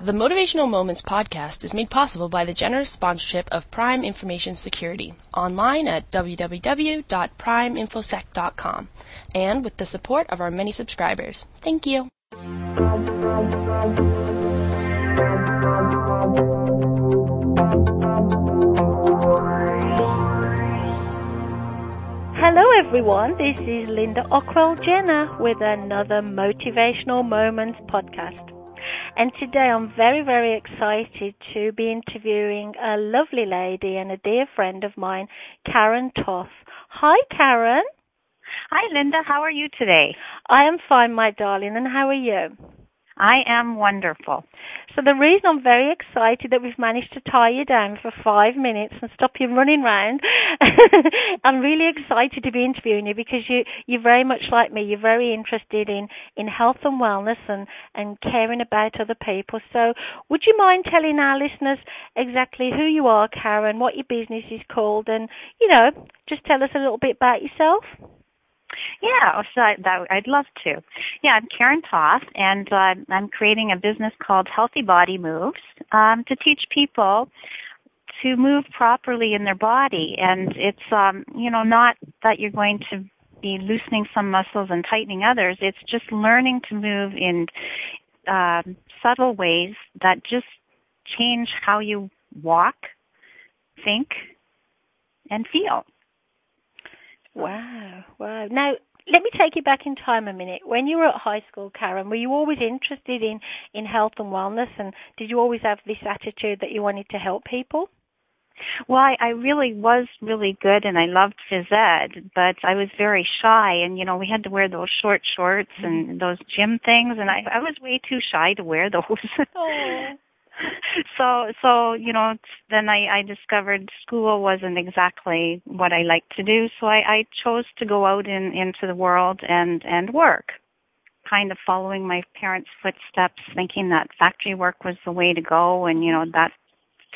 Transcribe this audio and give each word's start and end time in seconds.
The 0.00 0.12
Motivational 0.12 0.70
Moments 0.70 1.02
podcast 1.02 1.64
is 1.64 1.74
made 1.74 1.90
possible 1.90 2.28
by 2.28 2.44
the 2.44 2.54
generous 2.54 2.88
sponsorship 2.88 3.48
of 3.50 3.68
Prime 3.72 4.04
Information 4.04 4.54
Security 4.54 5.14
online 5.34 5.88
at 5.88 6.08
www.primeinfosec.com 6.12 8.88
and 9.34 9.64
with 9.64 9.76
the 9.76 9.84
support 9.84 10.30
of 10.30 10.40
our 10.40 10.52
many 10.52 10.70
subscribers. 10.70 11.46
Thank 11.56 11.84
you. 11.84 12.06
Hello, 22.38 22.62
everyone. 22.86 23.36
This 23.36 23.58
is 23.58 23.88
Linda 23.88 24.22
Ockrell 24.30 24.76
Jenner 24.84 25.36
with 25.40 25.60
another 25.60 26.22
Motivational 26.22 27.28
Moments 27.28 27.80
podcast. 27.88 28.57
And 29.18 29.32
today 29.40 29.58
I'm 29.74 29.92
very, 29.96 30.22
very 30.24 30.56
excited 30.56 31.34
to 31.52 31.72
be 31.72 31.90
interviewing 31.90 32.74
a 32.80 32.96
lovely 32.96 33.46
lady 33.46 33.96
and 33.96 34.12
a 34.12 34.16
dear 34.16 34.46
friend 34.54 34.84
of 34.84 34.96
mine, 34.96 35.26
Karen 35.66 36.12
Toth. 36.24 36.46
Hi, 36.88 37.16
Karen. 37.36 37.82
Hi, 38.70 38.94
Linda. 38.94 39.18
How 39.26 39.42
are 39.42 39.50
you 39.50 39.68
today? 39.76 40.14
I 40.48 40.66
am 40.66 40.76
fine, 40.88 41.12
my 41.12 41.32
darling, 41.32 41.76
and 41.76 41.88
how 41.88 42.06
are 42.06 42.14
you? 42.14 42.56
I 43.18 43.42
am 43.46 43.76
wonderful. 43.76 44.44
So 44.94 45.02
the 45.04 45.14
reason 45.14 45.42
I'm 45.46 45.62
very 45.62 45.92
excited 45.92 46.50
that 46.50 46.62
we've 46.62 46.78
managed 46.78 47.12
to 47.14 47.20
tie 47.30 47.50
you 47.50 47.64
down 47.64 47.98
for 48.00 48.12
five 48.24 48.56
minutes 48.56 48.94
and 49.02 49.10
stop 49.14 49.32
you 49.40 49.48
running 49.54 49.82
round, 49.82 50.20
I'm 51.44 51.58
really 51.60 51.88
excited 51.88 52.42
to 52.44 52.52
be 52.52 52.64
interviewing 52.64 53.06
you 53.06 53.14
because 53.14 53.42
you 53.48 53.64
you're 53.86 54.00
very 54.02 54.24
much 54.24 54.42
like 54.50 54.72
me. 54.72 54.82
You're 54.84 55.00
very 55.00 55.34
interested 55.34 55.88
in 55.88 56.08
in 56.36 56.46
health 56.46 56.78
and 56.84 57.00
wellness 57.00 57.38
and 57.48 57.66
and 57.94 58.20
caring 58.20 58.60
about 58.60 59.00
other 59.00 59.16
people. 59.16 59.60
So 59.72 59.94
would 60.28 60.42
you 60.46 60.56
mind 60.56 60.84
telling 60.90 61.18
our 61.18 61.38
listeners 61.38 61.78
exactly 62.16 62.70
who 62.70 62.84
you 62.84 63.06
are, 63.08 63.28
Karen, 63.28 63.78
what 63.78 63.96
your 63.96 64.06
business 64.08 64.44
is 64.50 64.60
called, 64.72 65.08
and 65.08 65.28
you 65.60 65.68
know 65.68 65.90
just 66.28 66.44
tell 66.44 66.62
us 66.62 66.70
a 66.74 66.78
little 66.78 66.98
bit 66.98 67.16
about 67.16 67.42
yourself? 67.42 67.84
Yeah, 69.02 69.42
so 69.54 69.60
I, 69.60 69.74
that, 69.82 70.06
I'd 70.10 70.26
love 70.26 70.46
to. 70.64 70.82
Yeah, 71.22 71.30
I'm 71.32 71.48
Karen 71.56 71.82
Toth, 71.88 72.22
and 72.34 72.68
uh, 72.72 73.12
I'm 73.12 73.28
creating 73.28 73.72
a 73.72 73.76
business 73.76 74.12
called 74.24 74.48
Healthy 74.54 74.82
Body 74.82 75.18
Moves 75.18 75.60
um, 75.92 76.24
to 76.28 76.36
teach 76.36 76.62
people 76.72 77.28
to 78.22 78.36
move 78.36 78.64
properly 78.76 79.34
in 79.34 79.44
their 79.44 79.54
body. 79.54 80.16
And 80.18 80.52
it's, 80.56 80.92
um, 80.92 81.24
you 81.34 81.50
know, 81.50 81.62
not 81.62 81.96
that 82.22 82.38
you're 82.38 82.50
going 82.50 82.80
to 82.90 83.04
be 83.40 83.58
loosening 83.60 84.06
some 84.14 84.30
muscles 84.30 84.68
and 84.70 84.84
tightening 84.88 85.22
others. 85.22 85.58
It's 85.60 85.78
just 85.88 86.10
learning 86.10 86.60
to 86.68 86.74
move 86.74 87.12
in 87.12 87.46
uh, 88.26 88.62
subtle 89.02 89.34
ways 89.34 89.74
that 90.02 90.22
just 90.28 90.46
change 91.18 91.48
how 91.64 91.78
you 91.78 92.10
walk, 92.42 92.74
think, 93.84 94.08
and 95.30 95.46
feel. 95.52 95.84
Wow, 97.34 98.04
wow. 98.18 98.46
Now, 98.50 98.72
let 99.12 99.22
me 99.22 99.30
take 99.32 99.56
you 99.56 99.62
back 99.62 99.80
in 99.86 99.94
time 99.94 100.28
a 100.28 100.32
minute. 100.32 100.62
When 100.64 100.86
you 100.86 100.98
were 100.98 101.06
at 101.06 101.14
high 101.14 101.42
school, 101.50 101.70
Karen, 101.78 102.08
were 102.08 102.16
you 102.16 102.32
always 102.32 102.58
interested 102.60 103.22
in, 103.22 103.40
in 103.72 103.86
health 103.86 104.12
and 104.18 104.28
wellness? 104.28 104.68
And 104.78 104.92
did 105.16 105.30
you 105.30 105.38
always 105.38 105.62
have 105.62 105.78
this 105.86 105.96
attitude 106.02 106.60
that 106.60 106.72
you 106.72 106.82
wanted 106.82 107.08
to 107.10 107.18
help 107.18 107.44
people? 107.44 107.88
Well, 108.88 108.98
I, 108.98 109.16
I 109.20 109.28
really 109.28 109.72
was 109.72 110.06
really 110.20 110.56
good 110.60 110.84
and 110.84 110.98
I 110.98 111.06
loved 111.06 111.36
phys 111.50 111.70
ed, 111.70 112.30
but 112.34 112.56
I 112.64 112.74
was 112.74 112.88
very 112.98 113.26
shy 113.40 113.72
and 113.84 113.98
you 113.98 114.04
know, 114.04 114.16
we 114.16 114.28
had 114.30 114.44
to 114.44 114.50
wear 114.50 114.68
those 114.68 114.88
short 115.00 115.22
shorts 115.36 115.70
and 115.78 116.08
mm-hmm. 116.08 116.18
those 116.18 116.38
gym 116.56 116.80
things 116.84 117.16
and 117.18 117.30
I 117.30 117.44
I 117.52 117.58
was 117.60 117.76
way 117.80 118.00
too 118.08 118.18
shy 118.32 118.54
to 118.54 118.64
wear 118.64 118.90
those. 118.90 119.02
So 121.16 121.52
so 121.62 121.92
you 121.92 122.12
know 122.12 122.34
then 122.70 122.88
I, 122.88 123.18
I 123.18 123.22
discovered 123.22 123.88
school 124.02 124.42
wasn't 124.42 124.78
exactly 124.78 125.62
what 125.64 125.92
I 125.92 126.02
liked 126.02 126.34
to 126.36 126.42
do. 126.42 126.68
So 126.80 126.86
I, 126.86 127.02
I 127.06 127.24
chose 127.44 127.64
to 127.78 127.86
go 127.86 128.06
out 128.06 128.26
in 128.26 128.52
into 128.52 128.86
the 128.86 128.94
world 128.94 129.40
and 129.48 129.82
and 129.84 130.12
work 130.12 130.52
kind 131.28 131.52
of 131.52 131.58
following 131.66 132.06
my 132.06 132.22
parents 132.40 132.68
footsteps 132.82 133.42
thinking 133.54 133.90
that 133.90 134.08
factory 134.18 134.54
work 134.54 134.84
was 134.84 134.96
the 135.04 135.12
way 135.12 135.32
to 135.32 135.42
go 135.42 135.86
and 135.86 136.04
you 136.04 136.12
know 136.12 136.24
that 136.32 136.52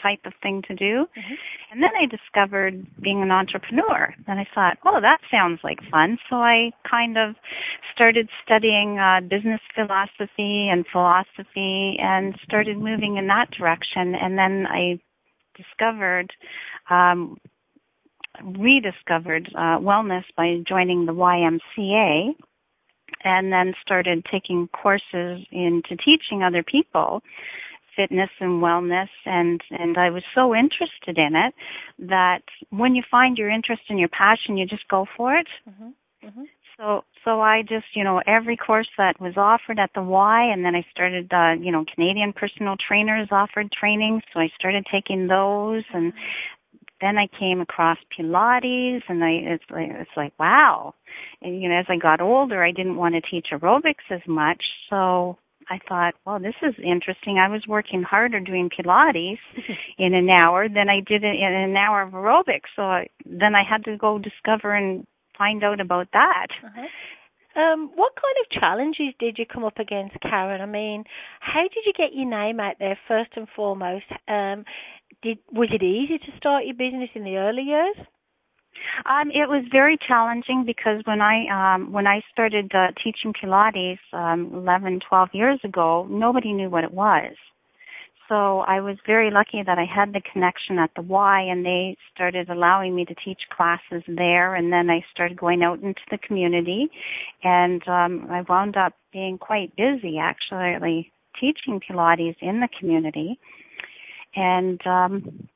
type 0.02 0.20
of 0.24 0.32
thing 0.42 0.62
to 0.68 0.74
do. 0.74 1.06
Mm-hmm. 1.16 1.34
And 1.72 1.82
then 1.82 1.90
I 1.96 2.06
discovered 2.06 2.86
being 3.00 3.22
an 3.22 3.30
entrepreneur. 3.30 4.14
And 4.26 4.40
I 4.40 4.46
thought, 4.54 4.78
oh, 4.84 5.00
that 5.00 5.18
sounds 5.30 5.60
like 5.62 5.78
fun. 5.90 6.18
So 6.28 6.36
I 6.36 6.72
kind 6.88 7.16
of 7.16 7.36
started 7.94 8.28
studying 8.44 8.98
uh, 8.98 9.20
business 9.20 9.60
philosophy 9.74 10.68
and 10.70 10.84
philosophy 10.90 11.96
and 12.00 12.34
started 12.44 12.76
moving 12.78 13.16
in 13.16 13.26
that 13.28 13.50
direction. 13.56 14.14
And 14.14 14.36
then 14.36 14.66
I 14.68 14.98
discovered, 15.56 16.32
um, 16.90 17.38
rediscovered 18.42 19.48
uh, 19.54 19.78
wellness 19.78 20.24
by 20.36 20.62
joining 20.66 21.06
the 21.06 21.12
YMCA 21.12 22.34
and 23.24 23.52
then 23.52 23.74
started 23.82 24.24
taking 24.30 24.68
courses 24.68 25.46
into 25.50 25.96
teaching 26.04 26.42
other 26.42 26.62
people 26.62 27.22
fitness 27.96 28.30
and 28.40 28.62
wellness 28.62 29.08
and 29.24 29.60
and 29.70 29.98
I 29.98 30.10
was 30.10 30.22
so 30.34 30.54
interested 30.54 31.18
in 31.18 31.34
it 31.36 31.54
that 31.98 32.42
when 32.70 32.94
you 32.94 33.02
find 33.10 33.36
your 33.36 33.50
interest 33.50 33.82
and 33.88 33.98
your 33.98 34.08
passion 34.08 34.56
you 34.56 34.66
just 34.66 34.88
go 34.88 35.06
for 35.16 35.34
it. 35.34 35.48
Mm-hmm. 35.68 36.28
Mm-hmm. 36.28 36.42
So 36.76 37.04
so 37.24 37.40
I 37.40 37.62
just 37.62 37.86
you 37.94 38.04
know 38.04 38.22
every 38.26 38.56
course 38.56 38.88
that 38.98 39.20
was 39.20 39.34
offered 39.36 39.78
at 39.78 39.90
the 39.94 40.02
Y 40.02 40.44
and 40.52 40.64
then 40.64 40.74
I 40.74 40.84
started 40.90 41.32
uh 41.32 41.52
you 41.60 41.72
know 41.72 41.84
Canadian 41.92 42.32
personal 42.32 42.76
trainers 42.76 43.28
offered 43.30 43.70
training 43.72 44.22
so 44.32 44.40
I 44.40 44.48
started 44.58 44.86
taking 44.90 45.26
those 45.26 45.84
and 45.92 46.12
then 47.00 47.18
I 47.18 47.26
came 47.38 47.60
across 47.60 47.98
Pilates 48.16 49.02
and 49.08 49.22
I 49.22 49.30
it's 49.54 49.64
like 49.70 49.90
it's 49.90 50.16
like 50.16 50.32
wow. 50.38 50.94
And 51.42 51.60
you 51.60 51.68
know 51.68 51.78
as 51.78 51.86
I 51.88 51.96
got 51.96 52.20
older 52.20 52.62
I 52.62 52.72
didn't 52.72 52.96
want 52.96 53.14
to 53.14 53.20
teach 53.20 53.48
aerobics 53.52 54.10
as 54.10 54.22
much 54.26 54.62
so 54.88 55.36
I 55.70 55.78
thought, 55.88 56.14
well, 56.26 56.38
this 56.38 56.54
is 56.62 56.74
interesting. 56.82 57.38
I 57.38 57.48
was 57.48 57.62
working 57.66 58.02
harder 58.02 58.40
doing 58.40 58.70
Pilates 58.70 59.38
in 59.98 60.14
an 60.14 60.28
hour 60.30 60.68
than 60.68 60.88
I 60.88 61.00
did 61.06 61.24
in 61.24 61.52
an 61.54 61.76
hour 61.76 62.02
of 62.02 62.12
aerobics. 62.12 62.70
So 62.76 62.82
I, 62.82 63.06
then 63.24 63.54
I 63.54 63.62
had 63.68 63.84
to 63.84 63.96
go 63.96 64.18
discover 64.18 64.74
and 64.74 65.06
find 65.36 65.64
out 65.64 65.80
about 65.80 66.08
that. 66.12 66.48
Uh-huh. 66.64 66.86
Um, 67.54 67.90
what 67.94 68.12
kind 68.16 68.36
of 68.40 68.60
challenges 68.60 69.14
did 69.18 69.36
you 69.38 69.44
come 69.44 69.64
up 69.64 69.78
against, 69.78 70.16
Karen? 70.22 70.62
I 70.62 70.66
mean, 70.66 71.04
how 71.40 71.62
did 71.62 71.84
you 71.84 71.92
get 71.96 72.14
your 72.14 72.28
name 72.28 72.60
out 72.60 72.76
there 72.78 72.98
first 73.06 73.30
and 73.36 73.46
foremost? 73.54 74.06
Um, 74.26 74.64
did 75.22 75.38
was 75.52 75.68
it 75.70 75.82
easy 75.82 76.18
to 76.18 76.36
start 76.38 76.64
your 76.64 76.74
business 76.74 77.10
in 77.14 77.24
the 77.24 77.36
early 77.36 77.62
years? 77.62 77.96
Um, 79.06 79.30
it 79.30 79.48
was 79.48 79.64
very 79.70 79.98
challenging 80.06 80.64
because 80.66 81.02
when 81.04 81.20
I 81.20 81.74
um, 81.74 81.92
when 81.92 82.06
I 82.06 82.22
started 82.32 82.72
uh, 82.74 82.88
teaching 83.02 83.32
Pilates 83.32 83.98
um, 84.12 84.50
11, 84.54 85.00
12 85.08 85.28
years 85.32 85.60
ago, 85.64 86.06
nobody 86.10 86.52
knew 86.52 86.70
what 86.70 86.84
it 86.84 86.92
was. 86.92 87.34
So 88.28 88.60
I 88.60 88.80
was 88.80 88.96
very 89.06 89.30
lucky 89.30 89.62
that 89.62 89.78
I 89.78 89.84
had 89.84 90.14
the 90.14 90.22
connection 90.32 90.78
at 90.78 90.90
the 90.96 91.02
Y, 91.02 91.40
and 91.42 91.66
they 91.66 91.96
started 92.14 92.48
allowing 92.48 92.94
me 92.94 93.04
to 93.04 93.14
teach 93.14 93.40
classes 93.54 94.02
there. 94.06 94.54
And 94.54 94.72
then 94.72 94.88
I 94.88 95.04
started 95.12 95.36
going 95.36 95.62
out 95.62 95.82
into 95.82 96.00
the 96.10 96.18
community, 96.18 96.88
and 97.42 97.86
um, 97.86 98.26
I 98.30 98.42
wound 98.48 98.76
up 98.76 98.94
being 99.12 99.38
quite 99.38 99.76
busy 99.76 100.18
actually 100.18 101.12
teaching 101.38 101.80
Pilates 101.80 102.36
in 102.40 102.60
the 102.60 102.68
community. 102.78 103.38
And 104.34 104.80
um, 104.86 105.48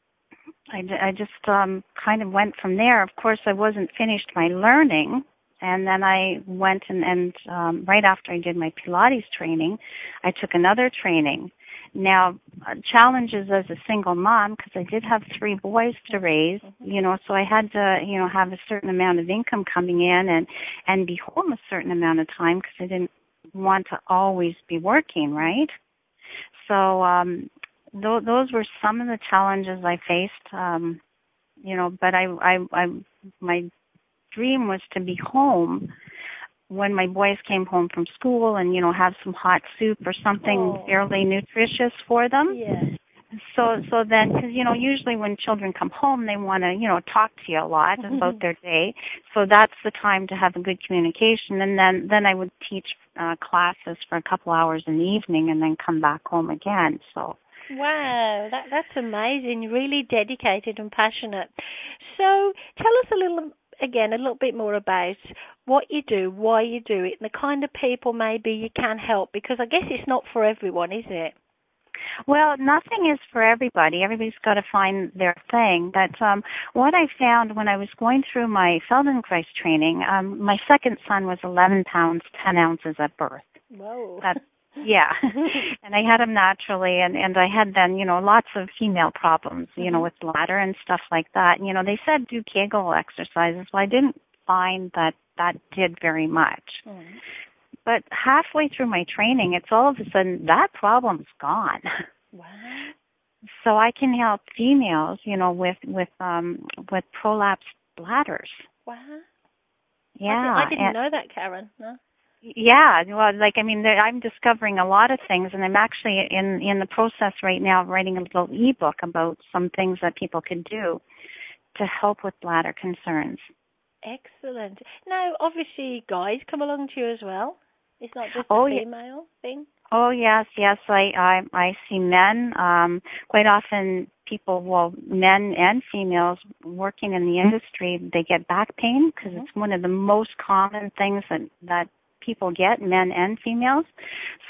I, 0.72 1.08
I 1.08 1.12
just 1.12 1.30
um, 1.48 1.82
kind 2.02 2.22
of 2.22 2.32
went 2.32 2.54
from 2.60 2.76
there. 2.76 3.02
Of 3.02 3.10
course, 3.20 3.40
I 3.46 3.52
wasn't 3.52 3.90
finished 3.96 4.30
my 4.34 4.48
learning, 4.48 5.22
and 5.60 5.86
then 5.86 6.02
I 6.02 6.42
went 6.46 6.82
and, 6.88 7.02
and 7.04 7.34
um, 7.50 7.84
right 7.86 8.04
after 8.04 8.32
I 8.32 8.38
did 8.40 8.56
my 8.56 8.72
Pilates 8.84 9.24
training, 9.36 9.78
I 10.24 10.32
took 10.32 10.50
another 10.54 10.90
training. 11.02 11.50
Now, 11.94 12.38
uh, 12.68 12.74
challenges 12.92 13.48
as 13.50 13.64
a 13.70 13.80
single 13.86 14.14
mom 14.14 14.54
because 14.54 14.72
I 14.74 14.82
did 14.90 15.02
have 15.04 15.22
three 15.38 15.54
boys 15.54 15.94
to 16.10 16.18
raise, 16.18 16.60
you 16.84 17.00
know, 17.00 17.16
so 17.26 17.32
I 17.32 17.42
had 17.42 17.72
to, 17.72 18.00
you 18.06 18.18
know, 18.18 18.28
have 18.28 18.52
a 18.52 18.58
certain 18.68 18.90
amount 18.90 19.18
of 19.18 19.30
income 19.30 19.64
coming 19.72 20.02
in 20.02 20.28
and 20.28 20.46
and 20.86 21.06
be 21.06 21.18
home 21.24 21.52
a 21.52 21.58
certain 21.70 21.90
amount 21.90 22.20
of 22.20 22.28
time 22.36 22.58
because 22.58 22.74
I 22.80 22.86
didn't 22.86 23.10
want 23.54 23.86
to 23.90 23.98
always 24.08 24.54
be 24.68 24.78
working, 24.78 25.32
right? 25.32 25.70
So 26.68 27.02
um 27.02 27.48
th- 28.00 28.24
those 28.24 28.52
were 28.52 28.66
some 28.82 29.00
of 29.00 29.06
the 29.06 29.18
challenges 29.30 29.84
I 29.84 29.98
faced. 30.06 30.54
Um, 30.54 31.00
you 31.62 31.76
know, 31.76 31.90
but 32.00 32.14
I, 32.14 32.26
I, 32.26 32.58
I, 32.72 32.86
my 33.40 33.70
dream 34.34 34.68
was 34.68 34.80
to 34.92 35.00
be 35.00 35.18
home 35.22 35.88
when 36.68 36.94
my 36.94 37.06
boys 37.06 37.38
came 37.46 37.64
home 37.64 37.88
from 37.92 38.06
school 38.18 38.56
and 38.56 38.74
you 38.74 38.80
know 38.80 38.92
have 38.92 39.14
some 39.22 39.32
hot 39.32 39.62
soup 39.78 39.98
or 40.04 40.12
something 40.24 40.76
oh. 40.76 40.84
fairly 40.86 41.24
nutritious 41.24 41.92
for 42.06 42.28
them. 42.28 42.54
Yes. 42.56 42.98
so 43.54 43.82
so 43.90 44.04
then 44.08 44.32
because 44.32 44.50
you 44.52 44.64
know 44.64 44.72
usually 44.72 45.16
when 45.16 45.36
children 45.36 45.72
come 45.72 45.90
home 45.90 46.26
they 46.26 46.36
want 46.36 46.62
to 46.62 46.72
you 46.72 46.88
know 46.88 47.00
talk 47.12 47.30
to 47.44 47.52
you 47.52 47.58
a 47.58 47.66
lot 47.66 47.98
mm-hmm. 47.98 48.16
about 48.16 48.40
their 48.40 48.54
day 48.62 48.94
so 49.34 49.44
that's 49.48 49.74
the 49.84 49.90
time 49.90 50.26
to 50.26 50.34
have 50.34 50.54
a 50.56 50.60
good 50.60 50.78
communication 50.86 51.60
and 51.60 51.78
then 51.78 52.06
then 52.08 52.24
i 52.24 52.34
would 52.34 52.50
teach 52.70 52.86
uh 53.18 53.34
classes 53.42 53.96
for 54.08 54.16
a 54.16 54.22
couple 54.22 54.52
hours 54.52 54.84
in 54.86 54.98
the 54.98 55.04
evening 55.04 55.50
and 55.50 55.60
then 55.60 55.76
come 55.84 56.00
back 56.00 56.20
home 56.26 56.50
again 56.50 57.00
so 57.14 57.36
Wow, 57.70 58.48
that 58.50 58.66
that's 58.70 58.96
amazing. 58.96 59.70
Really 59.72 60.06
dedicated 60.08 60.78
and 60.78 60.90
passionate. 60.90 61.48
So, 62.16 62.52
tell 62.78 62.92
us 63.02 63.10
a 63.12 63.16
little 63.16 63.50
again 63.82 64.12
a 64.12 64.18
little 64.18 64.38
bit 64.38 64.54
more 64.54 64.74
about 64.74 65.16
what 65.66 65.84
you 65.90 66.02
do, 66.06 66.30
why 66.30 66.62
you 66.62 66.80
do 66.80 67.04
it, 67.04 67.14
and 67.20 67.30
the 67.30 67.38
kind 67.38 67.64
of 67.64 67.70
people 67.72 68.12
maybe 68.12 68.52
you 68.52 68.68
can 68.74 68.98
help 68.98 69.32
because 69.32 69.58
I 69.60 69.66
guess 69.66 69.82
it's 69.90 70.06
not 70.06 70.24
for 70.32 70.44
everyone, 70.44 70.92
is 70.92 71.04
it? 71.08 71.34
Well, 72.26 72.56
nothing 72.58 73.10
is 73.12 73.18
for 73.32 73.42
everybody. 73.42 74.02
Everybody's 74.02 74.32
got 74.44 74.54
to 74.54 74.62
find 74.70 75.10
their 75.14 75.34
thing. 75.50 75.92
But 75.92 76.20
um, 76.24 76.42
what 76.72 76.94
I 76.94 77.06
found 77.18 77.56
when 77.56 77.68
I 77.68 77.76
was 77.76 77.88
going 77.98 78.22
through 78.32 78.48
my 78.48 78.78
Feldenkrais 78.90 79.44
training, 79.60 80.02
um, 80.08 80.40
my 80.40 80.56
second 80.68 80.98
son 81.08 81.26
was 81.26 81.38
11 81.42 81.84
pounds 81.84 82.22
10 82.44 82.56
ounces 82.56 82.96
at 82.98 83.16
birth. 83.16 83.42
Whoa. 83.70 84.20
That, 84.22 84.40
yeah, 84.84 85.12
and 85.82 85.94
I 85.94 86.02
had 86.02 86.20
them 86.20 86.34
naturally, 86.34 87.00
and 87.00 87.16
and 87.16 87.36
I 87.36 87.46
had 87.46 87.74
then 87.74 87.96
you 87.96 88.04
know 88.04 88.18
lots 88.18 88.48
of 88.56 88.68
female 88.78 89.10
problems, 89.14 89.68
you 89.76 89.90
know, 89.90 89.98
mm-hmm. 89.98 90.04
with 90.04 90.12
bladder 90.20 90.58
and 90.58 90.74
stuff 90.82 91.00
like 91.10 91.26
that. 91.34 91.58
And, 91.58 91.66
you 91.66 91.72
know, 91.72 91.82
they 91.84 91.98
said 92.04 92.26
do 92.28 92.42
Kegel 92.42 92.92
exercises. 92.92 93.66
Well, 93.72 93.82
I 93.82 93.86
didn't 93.86 94.20
find 94.46 94.90
that 94.94 95.14
that 95.38 95.56
did 95.74 95.98
very 96.00 96.26
much. 96.26 96.62
Mm. 96.86 97.04
But 97.84 98.02
halfway 98.10 98.68
through 98.68 98.86
my 98.86 99.04
training, 99.14 99.54
it's 99.54 99.70
all 99.70 99.90
of 99.90 99.96
a 99.96 100.10
sudden 100.10 100.46
that 100.46 100.68
problem's 100.74 101.26
gone. 101.40 101.82
Wow. 102.32 102.46
So 103.62 103.76
I 103.76 103.92
can 103.96 104.12
help 104.12 104.40
females, 104.56 105.20
you 105.22 105.36
know, 105.36 105.52
with 105.52 105.76
with 105.84 106.08
um 106.18 106.66
with 106.90 107.04
prolapsed 107.22 107.58
bladders. 107.96 108.50
Wow. 108.86 108.96
Yeah. 110.18 110.64
I, 110.66 110.68
did, 110.68 110.78
not 110.78 110.92
know 110.94 111.08
that, 111.12 111.32
Karen. 111.32 111.70
No. 111.78 111.96
Yeah, 112.42 113.02
well, 113.08 113.34
like 113.34 113.54
I 113.56 113.62
mean, 113.62 113.84
I'm 113.86 114.20
discovering 114.20 114.78
a 114.78 114.86
lot 114.86 115.10
of 115.10 115.18
things, 115.26 115.50
and 115.52 115.64
I'm 115.64 115.76
actually 115.76 116.26
in 116.30 116.60
in 116.62 116.78
the 116.78 116.86
process 116.86 117.32
right 117.42 117.60
now 117.60 117.82
of 117.82 117.88
writing 117.88 118.16
a 118.16 118.22
little 118.22 118.48
ebook 118.52 118.96
about 119.02 119.38
some 119.52 119.70
things 119.74 119.98
that 120.02 120.16
people 120.16 120.40
can 120.40 120.62
do 120.62 121.00
to 121.78 121.84
help 121.84 122.18
with 122.22 122.34
bladder 122.40 122.74
concerns. 122.78 123.38
Excellent. 124.04 124.78
Now, 125.08 125.32
obviously, 125.40 126.04
guys 126.08 126.38
come 126.50 126.62
along 126.62 126.88
to 126.94 127.00
you 127.00 127.10
as 127.10 127.18
well. 127.22 127.56
It's 128.00 128.14
not 128.14 128.26
just 128.34 128.46
a 128.50 128.52
oh, 128.52 128.66
female 128.68 129.26
yeah. 129.42 129.42
thing. 129.42 129.66
Oh 129.90 130.10
yes, 130.10 130.46
yes. 130.56 130.78
I 130.88 131.10
I 131.16 131.40
I 131.52 131.72
see 131.88 131.98
men. 131.98 132.52
Um, 132.58 133.02
quite 133.28 133.46
often, 133.46 134.08
people, 134.26 134.62
well, 134.62 134.92
men 135.08 135.54
and 135.56 135.82
females 135.90 136.38
working 136.64 137.14
in 137.14 137.24
the 137.24 137.40
industry, 137.40 138.00
they 138.12 138.22
get 138.22 138.48
back 138.48 138.76
pain 138.76 139.12
because 139.14 139.32
mm-hmm. 139.32 139.42
it's 139.42 139.54
one 139.54 139.72
of 139.72 139.82
the 139.82 139.88
most 139.88 140.30
common 140.44 140.90
things 140.98 141.24
that 141.30 141.40
that 141.62 141.88
people 142.26 142.50
get, 142.50 142.82
men 142.82 143.12
and 143.12 143.38
females. 143.42 143.86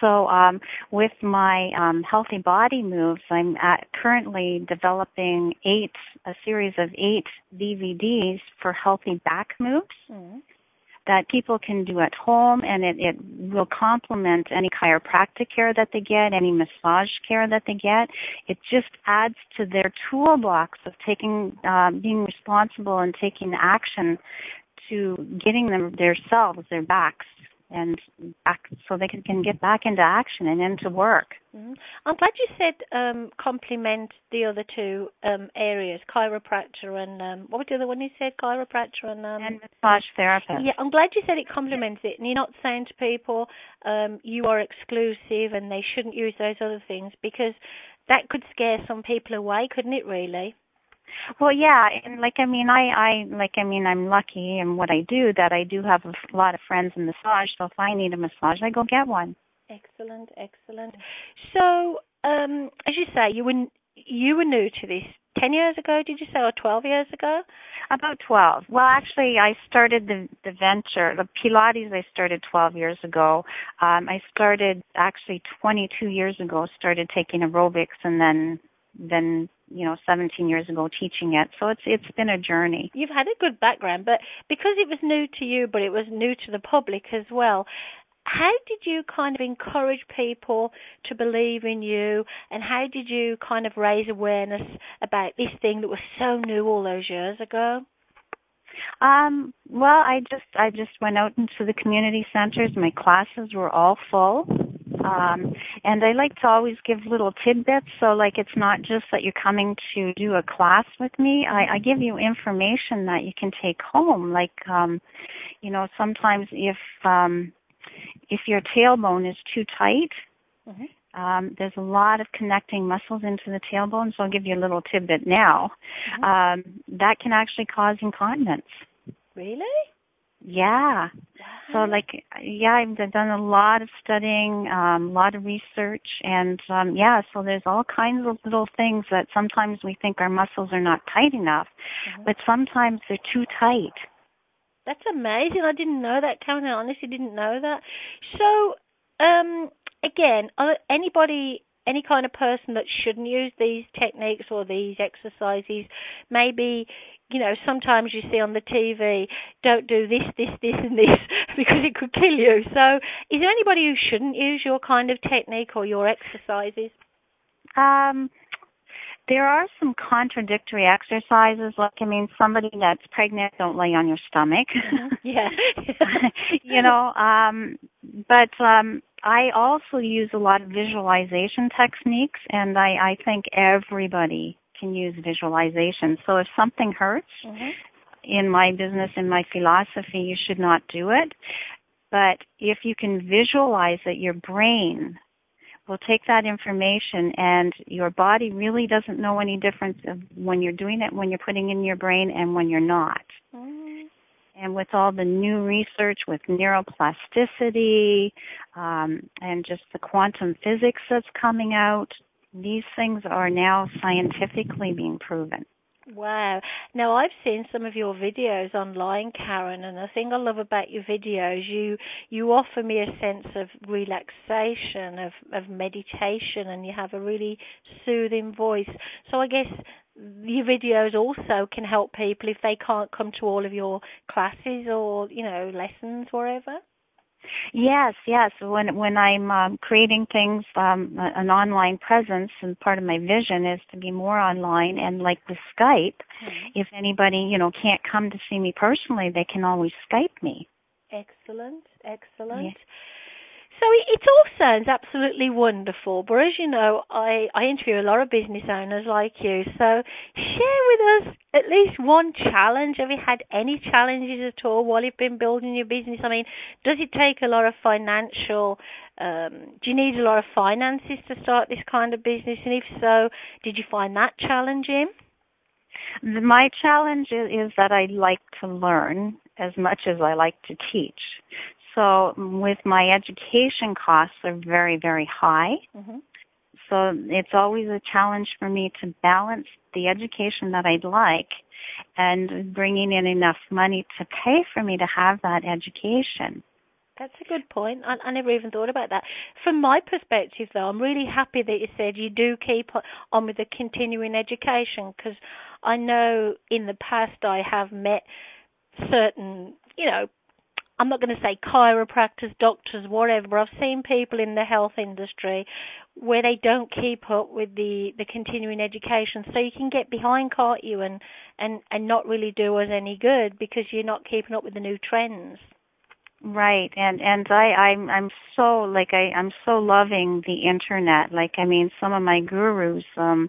So 0.00 0.26
um, 0.28 0.60
with 0.90 1.12
my 1.22 1.70
um, 1.78 2.02
healthy 2.02 2.38
body 2.38 2.82
moves, 2.82 3.20
I'm 3.30 3.56
at, 3.56 3.86
currently 4.00 4.66
developing 4.68 5.54
eight 5.64 5.92
a 6.24 6.34
series 6.44 6.74
of 6.78 6.90
eight 6.94 7.26
DVDs 7.54 8.40
for 8.60 8.72
healthy 8.72 9.20
back 9.24 9.50
moves. 9.60 9.86
Mm-hmm 10.10 10.38
that 11.06 11.28
people 11.28 11.58
can 11.58 11.84
do 11.84 12.00
at 12.00 12.12
home 12.14 12.62
and 12.64 12.84
it, 12.84 12.96
it 12.98 13.16
will 13.52 13.66
complement 13.66 14.48
any 14.50 14.68
chiropractic 14.68 15.46
care 15.54 15.72
that 15.72 15.88
they 15.92 16.00
get, 16.00 16.32
any 16.32 16.52
massage 16.52 17.08
care 17.26 17.48
that 17.48 17.62
they 17.66 17.74
get. 17.74 18.08
It 18.48 18.58
just 18.70 18.88
adds 19.06 19.36
to 19.56 19.66
their 19.66 19.92
toolbox 20.10 20.78
of 20.84 20.94
taking, 21.04 21.56
uh, 21.64 21.92
being 21.92 22.24
responsible 22.24 22.98
and 22.98 23.14
taking 23.20 23.54
action 23.54 24.18
to 24.88 25.16
getting 25.44 25.70
them 25.70 25.94
themselves, 25.96 26.60
their 26.70 26.82
backs 26.82 27.26
and 27.70 27.98
back 28.44 28.60
so 28.88 28.96
they 28.96 29.08
can, 29.08 29.22
can 29.22 29.42
get 29.42 29.60
back 29.60 29.80
into 29.84 30.02
action 30.02 30.46
and 30.46 30.60
into 30.60 30.88
work. 30.88 31.34
Mm-hmm. 31.54 31.72
I'm 32.04 32.16
glad 32.16 32.30
you 32.38 32.54
said 32.56 32.96
um, 32.96 33.30
complement 33.40 34.12
the 34.30 34.44
other 34.44 34.64
two 34.74 35.08
um, 35.24 35.48
areas, 35.56 36.00
chiropractor 36.14 37.02
and 37.02 37.20
um, 37.20 37.46
what 37.50 37.58
was 37.58 37.66
the 37.68 37.74
other 37.74 37.86
one 37.86 38.00
you 38.00 38.10
said? 38.18 38.32
Chiropractor 38.42 39.04
and 39.04 39.26
um, 39.26 39.42
and 39.42 39.60
massage 39.60 40.04
therapist. 40.16 40.62
Yeah, 40.62 40.72
I'm 40.78 40.90
glad 40.90 41.10
you 41.16 41.22
said 41.26 41.38
it 41.38 41.48
complements 41.52 42.02
it, 42.04 42.18
and 42.18 42.26
you're 42.26 42.34
not 42.34 42.52
saying 42.62 42.86
to 42.88 42.94
people 42.94 43.46
um, 43.84 44.20
you 44.22 44.44
are 44.44 44.60
exclusive 44.60 45.52
and 45.52 45.70
they 45.70 45.84
shouldn't 45.94 46.14
use 46.14 46.34
those 46.38 46.56
other 46.60 46.82
things 46.86 47.12
because 47.22 47.54
that 48.08 48.28
could 48.28 48.44
scare 48.52 48.78
some 48.86 49.02
people 49.02 49.36
away, 49.36 49.68
couldn't 49.74 49.92
it? 49.92 50.06
Really. 50.06 50.54
Well, 51.40 51.52
yeah, 51.52 51.88
and 52.04 52.20
like 52.20 52.34
I 52.38 52.46
mean, 52.46 52.68
I 52.70 52.88
I 52.88 53.36
like 53.36 53.52
I 53.56 53.64
mean, 53.64 53.86
I'm 53.86 54.08
lucky 54.08 54.58
in 54.58 54.76
what 54.76 54.90
I 54.90 55.04
do 55.08 55.32
that 55.36 55.52
I 55.52 55.64
do 55.64 55.82
have 55.82 56.02
a 56.04 56.36
lot 56.36 56.54
of 56.54 56.60
friends 56.66 56.92
in 56.96 57.06
massage. 57.06 57.48
So 57.58 57.64
if 57.64 57.78
I 57.78 57.94
need 57.94 58.12
a 58.12 58.16
massage, 58.16 58.62
I 58.62 58.70
go 58.70 58.84
get 58.84 59.06
one. 59.06 59.36
Excellent, 59.68 60.30
excellent. 60.36 60.94
So, 61.52 61.98
um, 62.22 62.70
as 62.86 62.94
you 62.96 63.06
say, 63.14 63.34
you 63.34 63.44
were 63.44 63.66
you 63.96 64.36
were 64.36 64.44
new 64.44 64.68
to 64.80 64.86
this 64.86 65.02
ten 65.38 65.52
years 65.52 65.76
ago. 65.78 66.02
Did 66.06 66.20
you 66.20 66.26
say, 66.32 66.40
or 66.40 66.52
twelve 66.52 66.84
years 66.84 67.06
ago? 67.12 67.42
About 67.90 68.18
twelve. 68.26 68.64
Well, 68.68 68.84
actually, 68.84 69.36
I 69.40 69.54
started 69.68 70.06
the 70.06 70.28
the 70.44 70.52
venture, 70.52 71.14
the 71.16 71.28
Pilates. 71.42 71.92
I 71.92 72.04
started 72.12 72.42
twelve 72.50 72.76
years 72.76 72.98
ago. 73.02 73.44
Um, 73.80 74.08
I 74.08 74.20
started 74.30 74.82
actually 74.94 75.42
twenty 75.60 75.88
two 75.98 76.08
years 76.08 76.36
ago. 76.40 76.66
Started 76.76 77.10
taking 77.14 77.40
aerobics, 77.40 77.98
and 78.04 78.20
then 78.20 78.60
then 78.98 79.48
you 79.68 79.84
know 79.84 79.96
17 80.06 80.48
years 80.48 80.68
ago 80.68 80.88
teaching 80.88 81.34
it 81.34 81.48
so 81.58 81.68
it's 81.68 81.80
it's 81.84 82.10
been 82.16 82.28
a 82.28 82.38
journey 82.38 82.90
you've 82.94 83.10
had 83.10 83.26
a 83.26 83.40
good 83.40 83.58
background 83.60 84.04
but 84.04 84.20
because 84.48 84.72
it 84.78 84.88
was 84.88 84.98
new 85.02 85.26
to 85.38 85.44
you 85.44 85.66
but 85.66 85.82
it 85.82 85.90
was 85.90 86.06
new 86.10 86.34
to 86.34 86.52
the 86.52 86.58
public 86.58 87.04
as 87.12 87.24
well 87.30 87.66
how 88.24 88.50
did 88.66 88.78
you 88.84 89.02
kind 89.04 89.36
of 89.36 89.40
encourage 89.40 90.00
people 90.14 90.72
to 91.04 91.14
believe 91.14 91.64
in 91.64 91.82
you 91.82 92.24
and 92.50 92.62
how 92.62 92.86
did 92.92 93.08
you 93.08 93.36
kind 93.46 93.66
of 93.66 93.72
raise 93.76 94.08
awareness 94.08 94.62
about 95.02 95.32
this 95.36 95.50
thing 95.62 95.80
that 95.80 95.88
was 95.88 95.98
so 96.18 96.38
new 96.38 96.66
all 96.66 96.82
those 96.82 97.08
years 97.08 97.38
ago 97.40 97.80
um, 99.00 99.52
well, 99.68 100.00
I 100.00 100.20
just 100.30 100.44
I 100.54 100.70
just 100.70 100.90
went 101.00 101.18
out 101.18 101.32
into 101.36 101.64
the 101.64 101.72
community 101.72 102.26
centers. 102.32 102.70
My 102.76 102.92
classes 102.96 103.54
were 103.54 103.70
all 103.70 103.96
full. 104.10 104.46
Um, 105.06 105.54
and 105.84 106.04
I 106.04 106.12
like 106.12 106.34
to 106.36 106.48
always 106.48 106.76
give 106.84 106.98
little 107.06 107.32
tidbits. 107.44 107.86
So, 108.00 108.06
like, 108.14 108.34
it's 108.36 108.56
not 108.56 108.80
just 108.80 109.04
that 109.12 109.22
you're 109.22 109.32
coming 109.32 109.76
to 109.94 110.12
do 110.14 110.34
a 110.34 110.42
class 110.42 110.84
with 110.98 111.12
me. 111.18 111.46
I, 111.50 111.74
I 111.74 111.78
give 111.78 112.00
you 112.00 112.18
information 112.18 113.06
that 113.06 113.22
you 113.24 113.32
can 113.38 113.50
take 113.62 113.80
home. 113.82 114.32
Like, 114.32 114.52
um, 114.68 115.00
you 115.60 115.70
know, 115.70 115.86
sometimes 115.96 116.48
if 116.52 116.76
um, 117.04 117.52
if 118.28 118.40
your 118.46 118.60
tailbone 118.76 119.28
is 119.28 119.36
too 119.54 119.64
tight, 119.78 120.10
mm-hmm. 120.68 121.20
um, 121.20 121.54
there's 121.58 121.72
a 121.76 121.82
lot 121.82 122.20
of 122.20 122.26
connecting 122.32 122.86
muscles 122.86 123.22
into 123.22 123.44
the 123.46 123.60
tailbone. 123.72 124.12
So, 124.16 124.24
I'll 124.24 124.30
give 124.30 124.46
you 124.46 124.54
a 124.54 124.60
little 124.60 124.82
tidbit 124.82 125.26
now. 125.26 125.70
Mm-hmm. 126.20 126.24
Um, 126.24 126.80
that 126.98 127.18
can 127.20 127.32
actually 127.32 127.66
cause 127.66 127.96
incontinence. 128.00 128.66
Really? 129.34 129.64
Yeah. 130.46 131.08
So 131.72 131.78
like 131.78 132.24
yeah, 132.40 132.74
I've 132.74 132.96
done 133.12 133.30
a 133.30 133.44
lot 133.44 133.82
of 133.82 133.88
studying, 134.02 134.68
um, 134.72 135.10
a 135.10 135.12
lot 135.12 135.34
of 135.34 135.44
research 135.44 136.06
and 136.22 136.60
um 136.70 136.94
yeah, 136.94 137.22
so 137.34 137.42
there's 137.42 137.66
all 137.66 137.82
kinds 137.84 138.26
of 138.28 138.38
little 138.44 138.68
things 138.76 139.04
that 139.10 139.26
sometimes 139.34 139.80
we 139.82 139.96
think 140.00 140.20
our 140.20 140.28
muscles 140.28 140.68
are 140.70 140.80
not 140.80 141.00
tight 141.12 141.34
enough, 141.34 141.66
mm-hmm. 141.66 142.22
but 142.24 142.36
sometimes 142.46 143.00
they're 143.08 143.18
too 143.34 143.44
tight. 143.58 143.98
That's 144.86 145.02
amazing. 145.12 145.62
I 145.64 145.72
didn't 145.72 146.00
know 146.00 146.20
that, 146.22 146.38
Karen. 146.46 146.64
I 146.64 146.70
honestly 146.70 147.08
didn't 147.08 147.34
know 147.34 147.58
that. 147.60 147.80
So, 148.38 149.24
um 149.24 149.70
again, 150.04 150.50
anybody 150.88 151.64
any 151.88 152.02
kind 152.06 152.26
of 152.26 152.32
person 152.32 152.74
that 152.74 152.84
shouldn't 153.04 153.26
use 153.26 153.52
these 153.58 153.84
techniques 153.98 154.46
or 154.50 154.64
these 154.64 154.96
exercises, 154.98 155.86
maybe 156.30 156.86
you 157.30 157.40
know, 157.40 157.54
sometimes 157.64 158.12
you 158.14 158.22
see 158.30 158.40
on 158.40 158.52
the 158.52 158.60
TV, 158.60 159.26
don't 159.62 159.86
do 159.86 160.06
this, 160.06 160.22
this, 160.36 160.50
this, 160.62 160.74
and 160.78 160.96
this 160.96 161.18
because 161.56 161.82
it 161.84 161.94
could 161.94 162.12
kill 162.12 162.36
you. 162.36 162.62
So, 162.72 162.96
is 163.30 163.40
there 163.40 163.50
anybody 163.50 163.86
who 163.88 163.94
shouldn't 164.10 164.36
use 164.36 164.62
your 164.64 164.78
kind 164.78 165.10
of 165.10 165.18
technique 165.22 165.70
or 165.74 165.84
your 165.84 166.08
exercises? 166.08 166.90
Um, 167.76 168.30
there 169.28 169.46
are 169.46 169.66
some 169.80 169.94
contradictory 169.94 170.86
exercises. 170.86 171.74
Like, 171.76 171.92
I 172.00 172.04
mean, 172.04 172.28
somebody 172.38 172.70
that's 172.78 173.02
pregnant, 173.10 173.54
don't 173.58 173.76
lay 173.76 173.92
on 173.94 174.06
your 174.06 174.18
stomach. 174.28 174.68
Mm-hmm. 174.74 175.14
Yeah. 175.24 175.48
you 176.62 176.82
know, 176.82 177.12
um, 177.14 177.78
but 178.28 178.64
um, 178.64 179.02
I 179.24 179.50
also 179.56 179.98
use 179.98 180.30
a 180.32 180.38
lot 180.38 180.62
of 180.62 180.68
visualization 180.68 181.68
techniques, 181.76 182.38
and 182.50 182.78
I, 182.78 182.90
I 182.90 183.16
think 183.24 183.46
everybody 183.52 184.56
can 184.78 184.94
use 184.94 185.14
visualization. 185.22 186.18
So 186.26 186.36
if 186.36 186.46
something 186.56 186.92
hurts 186.92 187.26
mm-hmm. 187.44 187.70
in 188.24 188.48
my 188.48 188.72
business, 188.72 189.10
in 189.16 189.28
my 189.28 189.44
philosophy, 189.52 190.18
you 190.18 190.36
should 190.46 190.58
not 190.58 190.82
do 190.92 191.10
it. 191.10 191.32
But 192.10 192.38
if 192.58 192.78
you 192.84 192.94
can 192.98 193.28
visualize 193.28 193.98
it, 194.06 194.18
your 194.18 194.34
brain 194.34 195.18
will 195.88 195.98
take 195.98 196.22
that 196.26 196.44
information 196.44 197.32
and 197.36 197.72
your 197.86 198.10
body 198.10 198.50
really 198.50 198.86
doesn't 198.86 199.20
know 199.20 199.38
any 199.38 199.56
difference 199.56 199.98
of 200.08 200.18
when 200.34 200.62
you're 200.62 200.72
doing 200.72 201.00
it 201.00 201.12
when 201.12 201.30
you're 201.30 201.38
putting 201.44 201.70
in 201.70 201.84
your 201.84 201.96
brain 201.96 202.30
and 202.30 202.54
when 202.54 202.68
you're 202.68 202.80
not. 202.80 203.24
Mm. 203.54 204.04
And 204.58 204.74
with 204.74 204.88
all 204.94 205.12
the 205.12 205.24
new 205.24 205.62
research 205.62 206.20
with 206.26 206.40
neuroplasticity 206.48 208.32
um, 208.74 209.28
and 209.40 209.64
just 209.66 209.82
the 209.92 209.98
quantum 209.98 210.56
physics 210.64 211.02
that's 211.10 211.26
coming 211.40 211.74
out, 211.74 212.08
these 212.62 212.84
things 212.94 213.22
are 213.28 213.50
now 213.50 213.88
scientifically 214.00 214.92
being 214.92 215.18
proven. 215.18 215.64
Wow. 216.14 216.60
Now 216.94 217.16
I've 217.16 217.32
seen 217.42 217.64
some 217.72 217.84
of 217.84 217.96
your 217.96 218.14
videos 218.14 218.72
online, 218.74 219.32
Karen, 219.32 219.82
and 219.82 219.96
the 219.96 220.06
thing 220.14 220.32
I 220.32 220.36
love 220.36 220.58
about 220.58 220.88
your 220.88 221.02
videos, 221.02 221.68
you 221.68 221.96
you 222.30 222.52
offer 222.52 222.82
me 222.84 223.00
a 223.00 223.06
sense 223.20 223.46
of 223.56 223.68
relaxation, 223.88 225.18
of 225.18 225.32
of 225.52 225.68
meditation, 225.68 226.68
and 226.68 226.86
you 226.86 226.92
have 226.94 227.12
a 227.12 227.20
really 227.20 227.58
soothing 228.04 228.54
voice. 228.54 228.88
So 229.32 229.40
I 229.40 229.48
guess 229.48 229.66
your 230.14 230.64
videos 230.64 231.14
also 231.14 231.66
can 231.72 231.82
help 231.82 232.12
people 232.12 232.50
if 232.50 232.58
they 232.62 232.76
can't 232.86 233.10
come 233.10 233.32
to 233.40 233.46
all 233.46 233.66
of 233.66 233.72
your 233.72 234.00
classes 234.30 234.86
or 234.88 235.28
you 235.28 235.42
know 235.42 235.72
lessons, 235.74 236.28
whatever. 236.30 236.78
Yes, 237.72 238.14
yes. 238.26 238.50
When 238.60 238.96
when 238.96 239.16
I'm 239.16 239.50
um, 239.50 239.78
creating 239.80 240.26
things, 240.32 240.64
um, 240.76 241.16
an 241.18 241.50
online 241.50 241.98
presence, 241.98 242.50
and 242.62 242.78
part 242.80 242.98
of 242.98 243.04
my 243.04 243.18
vision 243.18 243.66
is 243.66 243.80
to 243.90 243.96
be 243.96 244.10
more 244.10 244.38
online. 244.38 244.98
And 244.98 245.20
like 245.20 245.38
the 245.48 245.56
Skype, 245.72 246.20
mm-hmm. 246.42 246.68
if 246.74 246.86
anybody 246.96 247.48
you 247.50 247.58
know 247.58 247.70
can't 247.70 248.00
come 248.10 248.30
to 248.30 248.38
see 248.48 248.58
me 248.58 248.72
personally, 248.74 249.30
they 249.34 249.46
can 249.50 249.64
always 249.64 249.92
Skype 250.10 250.42
me. 250.42 250.68
Excellent, 251.12 251.84
excellent. 252.04 252.64
Yeah. 252.64 252.70
So 253.78 253.86
it, 253.92 254.20
all 254.26 254.44
sounds 254.58 254.88
absolutely 254.88 255.50
wonderful, 255.50 256.22
but 256.22 256.36
as 256.36 256.54
you 256.58 256.66
know, 256.66 257.02
I, 257.10 257.48
I 257.54 257.64
interview 257.64 258.00
a 258.00 258.08
lot 258.08 258.22
of 258.22 258.30
business 258.30 258.64
owners 258.68 259.04
like 259.06 259.34
you. 259.40 259.64
So 259.76 260.02
share 260.34 260.82
with 260.88 261.00
us 261.28 261.36
at 261.52 261.68
least 261.68 262.00
one 262.00 262.32
challenge. 262.32 262.96
Have 262.98 263.10
you 263.10 263.18
had 263.24 263.44
any 263.52 263.80
challenges 263.90 264.54
at 264.56 264.64
all 264.64 264.84
while 264.84 265.04
you've 265.04 265.16
been 265.18 265.36
building 265.36 265.74
your 265.74 265.84
business? 265.84 266.20
I 266.24 266.28
mean, 266.28 266.44
does 266.84 266.96
it 267.00 267.12
take 267.12 267.42
a 267.42 267.48
lot 267.48 267.66
of 267.66 267.74
financial? 267.82 268.78
Um, 269.18 269.76
do 269.82 269.90
you 269.90 269.94
need 269.94 270.16
a 270.18 270.22
lot 270.22 270.38
of 270.38 270.44
finances 270.54 271.18
to 271.28 271.34
start 271.42 271.68
this 271.68 271.84
kind 271.90 272.14
of 272.14 272.22
business? 272.22 272.58
And 272.64 272.74
if 272.74 272.84
so, 273.00 273.28
did 273.62 273.76
you 273.76 273.84
find 273.90 274.16
that 274.16 274.38
challenging? 274.38 275.08
My 276.22 276.70
challenge 276.80 277.28
is 277.30 277.72
that 277.76 277.92
I 277.92 278.06
like 278.10 278.40
to 278.60 278.68
learn 278.68 279.36
as 279.58 279.72
much 279.76 280.00
as 280.06 280.20
I 280.20 280.34
like 280.34 280.60
to 280.68 280.76
teach. 280.92 281.20
So 281.96 282.34
with 282.36 282.78
my 282.84 283.08
education 283.10 283.94
costs 283.94 284.36
are 284.44 284.54
very, 284.54 284.98
very 285.00 285.28
high. 285.28 285.76
Mm-hmm. 285.96 286.18
So 286.88 287.12
it's 287.28 287.48
always 287.52 287.88
a 287.88 288.00
challenge 288.12 288.48
for 288.60 288.68
me 288.68 288.92
to 289.00 289.12
balance 289.22 289.66
the 289.94 290.06
education 290.06 290.70
that 290.72 290.86
I'd 290.86 291.04
like 291.04 291.48
and 292.16 292.72
bringing 292.74 293.12
in 293.12 293.26
enough 293.26 293.56
money 293.70 294.06
to 294.18 294.26
pay 294.26 294.58
for 294.72 294.82
me 294.82 294.98
to 294.98 295.06
have 295.16 295.40
that 295.42 295.62
education. 295.64 296.62
That's 297.18 297.32
a 297.40 297.48
good 297.48 297.68
point. 297.70 298.02
I, 298.06 298.28
I 298.28 298.30
never 298.30 298.50
even 298.50 298.70
thought 298.70 298.90
about 298.90 299.08
that. 299.08 299.24
From 299.64 299.80
my 299.80 300.00
perspective, 300.00 300.68
though, 300.74 300.88
I'm 300.88 301.00
really 301.00 301.24
happy 301.24 301.62
that 301.62 301.78
you 301.80 301.88
said 301.96 302.16
you 302.16 302.28
do 302.28 302.56
keep 302.64 302.90
on 303.32 303.46
with 303.46 303.56
the 303.56 303.64
continuing 303.74 304.34
education 304.34 305.14
because 305.16 305.36
I 305.82 305.96
know 305.96 306.54
in 306.70 306.86
the 306.86 306.94
past 306.94 307.42
I 307.42 307.62
have 307.68 307.90
met 307.90 308.22
certain, 309.10 309.74
you 309.96 310.04
know, 310.04 310.26
I'm 310.98 311.08
not 311.08 311.20
going 311.20 311.34
to 311.34 311.42
say 311.42 311.58
chiropractors, 311.62 312.56
doctors, 312.58 313.06
whatever, 313.08 313.48
but 313.48 313.56
I've 313.56 313.80
seen 313.80 314.02
people 314.02 314.40
in 314.40 314.54
the 314.54 314.64
health 314.64 314.92
industry 314.96 315.66
where 316.14 316.42
they 316.42 316.58
don't 316.62 316.90
keep 316.90 317.30
up 317.30 317.50
with 317.50 317.74
the, 317.74 318.12
the 318.16 318.24
continuing 318.24 318.80
education. 318.80 319.44
So 319.52 319.58
you 319.58 319.70
can 319.76 319.90
get 319.90 320.10
behind, 320.10 320.52
can't 320.56 320.82
you, 320.82 321.02
and, 321.02 321.20
and, 321.58 321.80
and 321.90 322.08
not 322.08 322.26
really 322.26 322.52
do 322.56 322.76
us 322.76 322.88
any 322.90 323.18
good 323.20 323.58
because 323.58 323.84
you're 323.90 324.04
not 324.04 324.24
keeping 324.24 324.56
up 324.56 324.64
with 324.64 324.74
the 324.74 324.80
new 324.80 324.96
trends. 324.98 325.58
Right, 326.44 326.90
and 326.96 327.20
and 327.22 327.46
I 327.50 327.72
I'm 327.72 328.10
I'm 328.10 328.30
so 328.54 328.82
like 328.82 329.08
I 329.12 329.32
I'm 329.34 329.50
so 329.64 329.78
loving 329.78 330.42
the 330.46 330.68
internet. 330.68 331.32
Like 331.32 331.52
I 331.56 331.64
mean, 331.64 331.90
some 331.98 332.12
of 332.12 332.22
my 332.22 332.40
gurus 332.40 333.04
um 333.16 333.48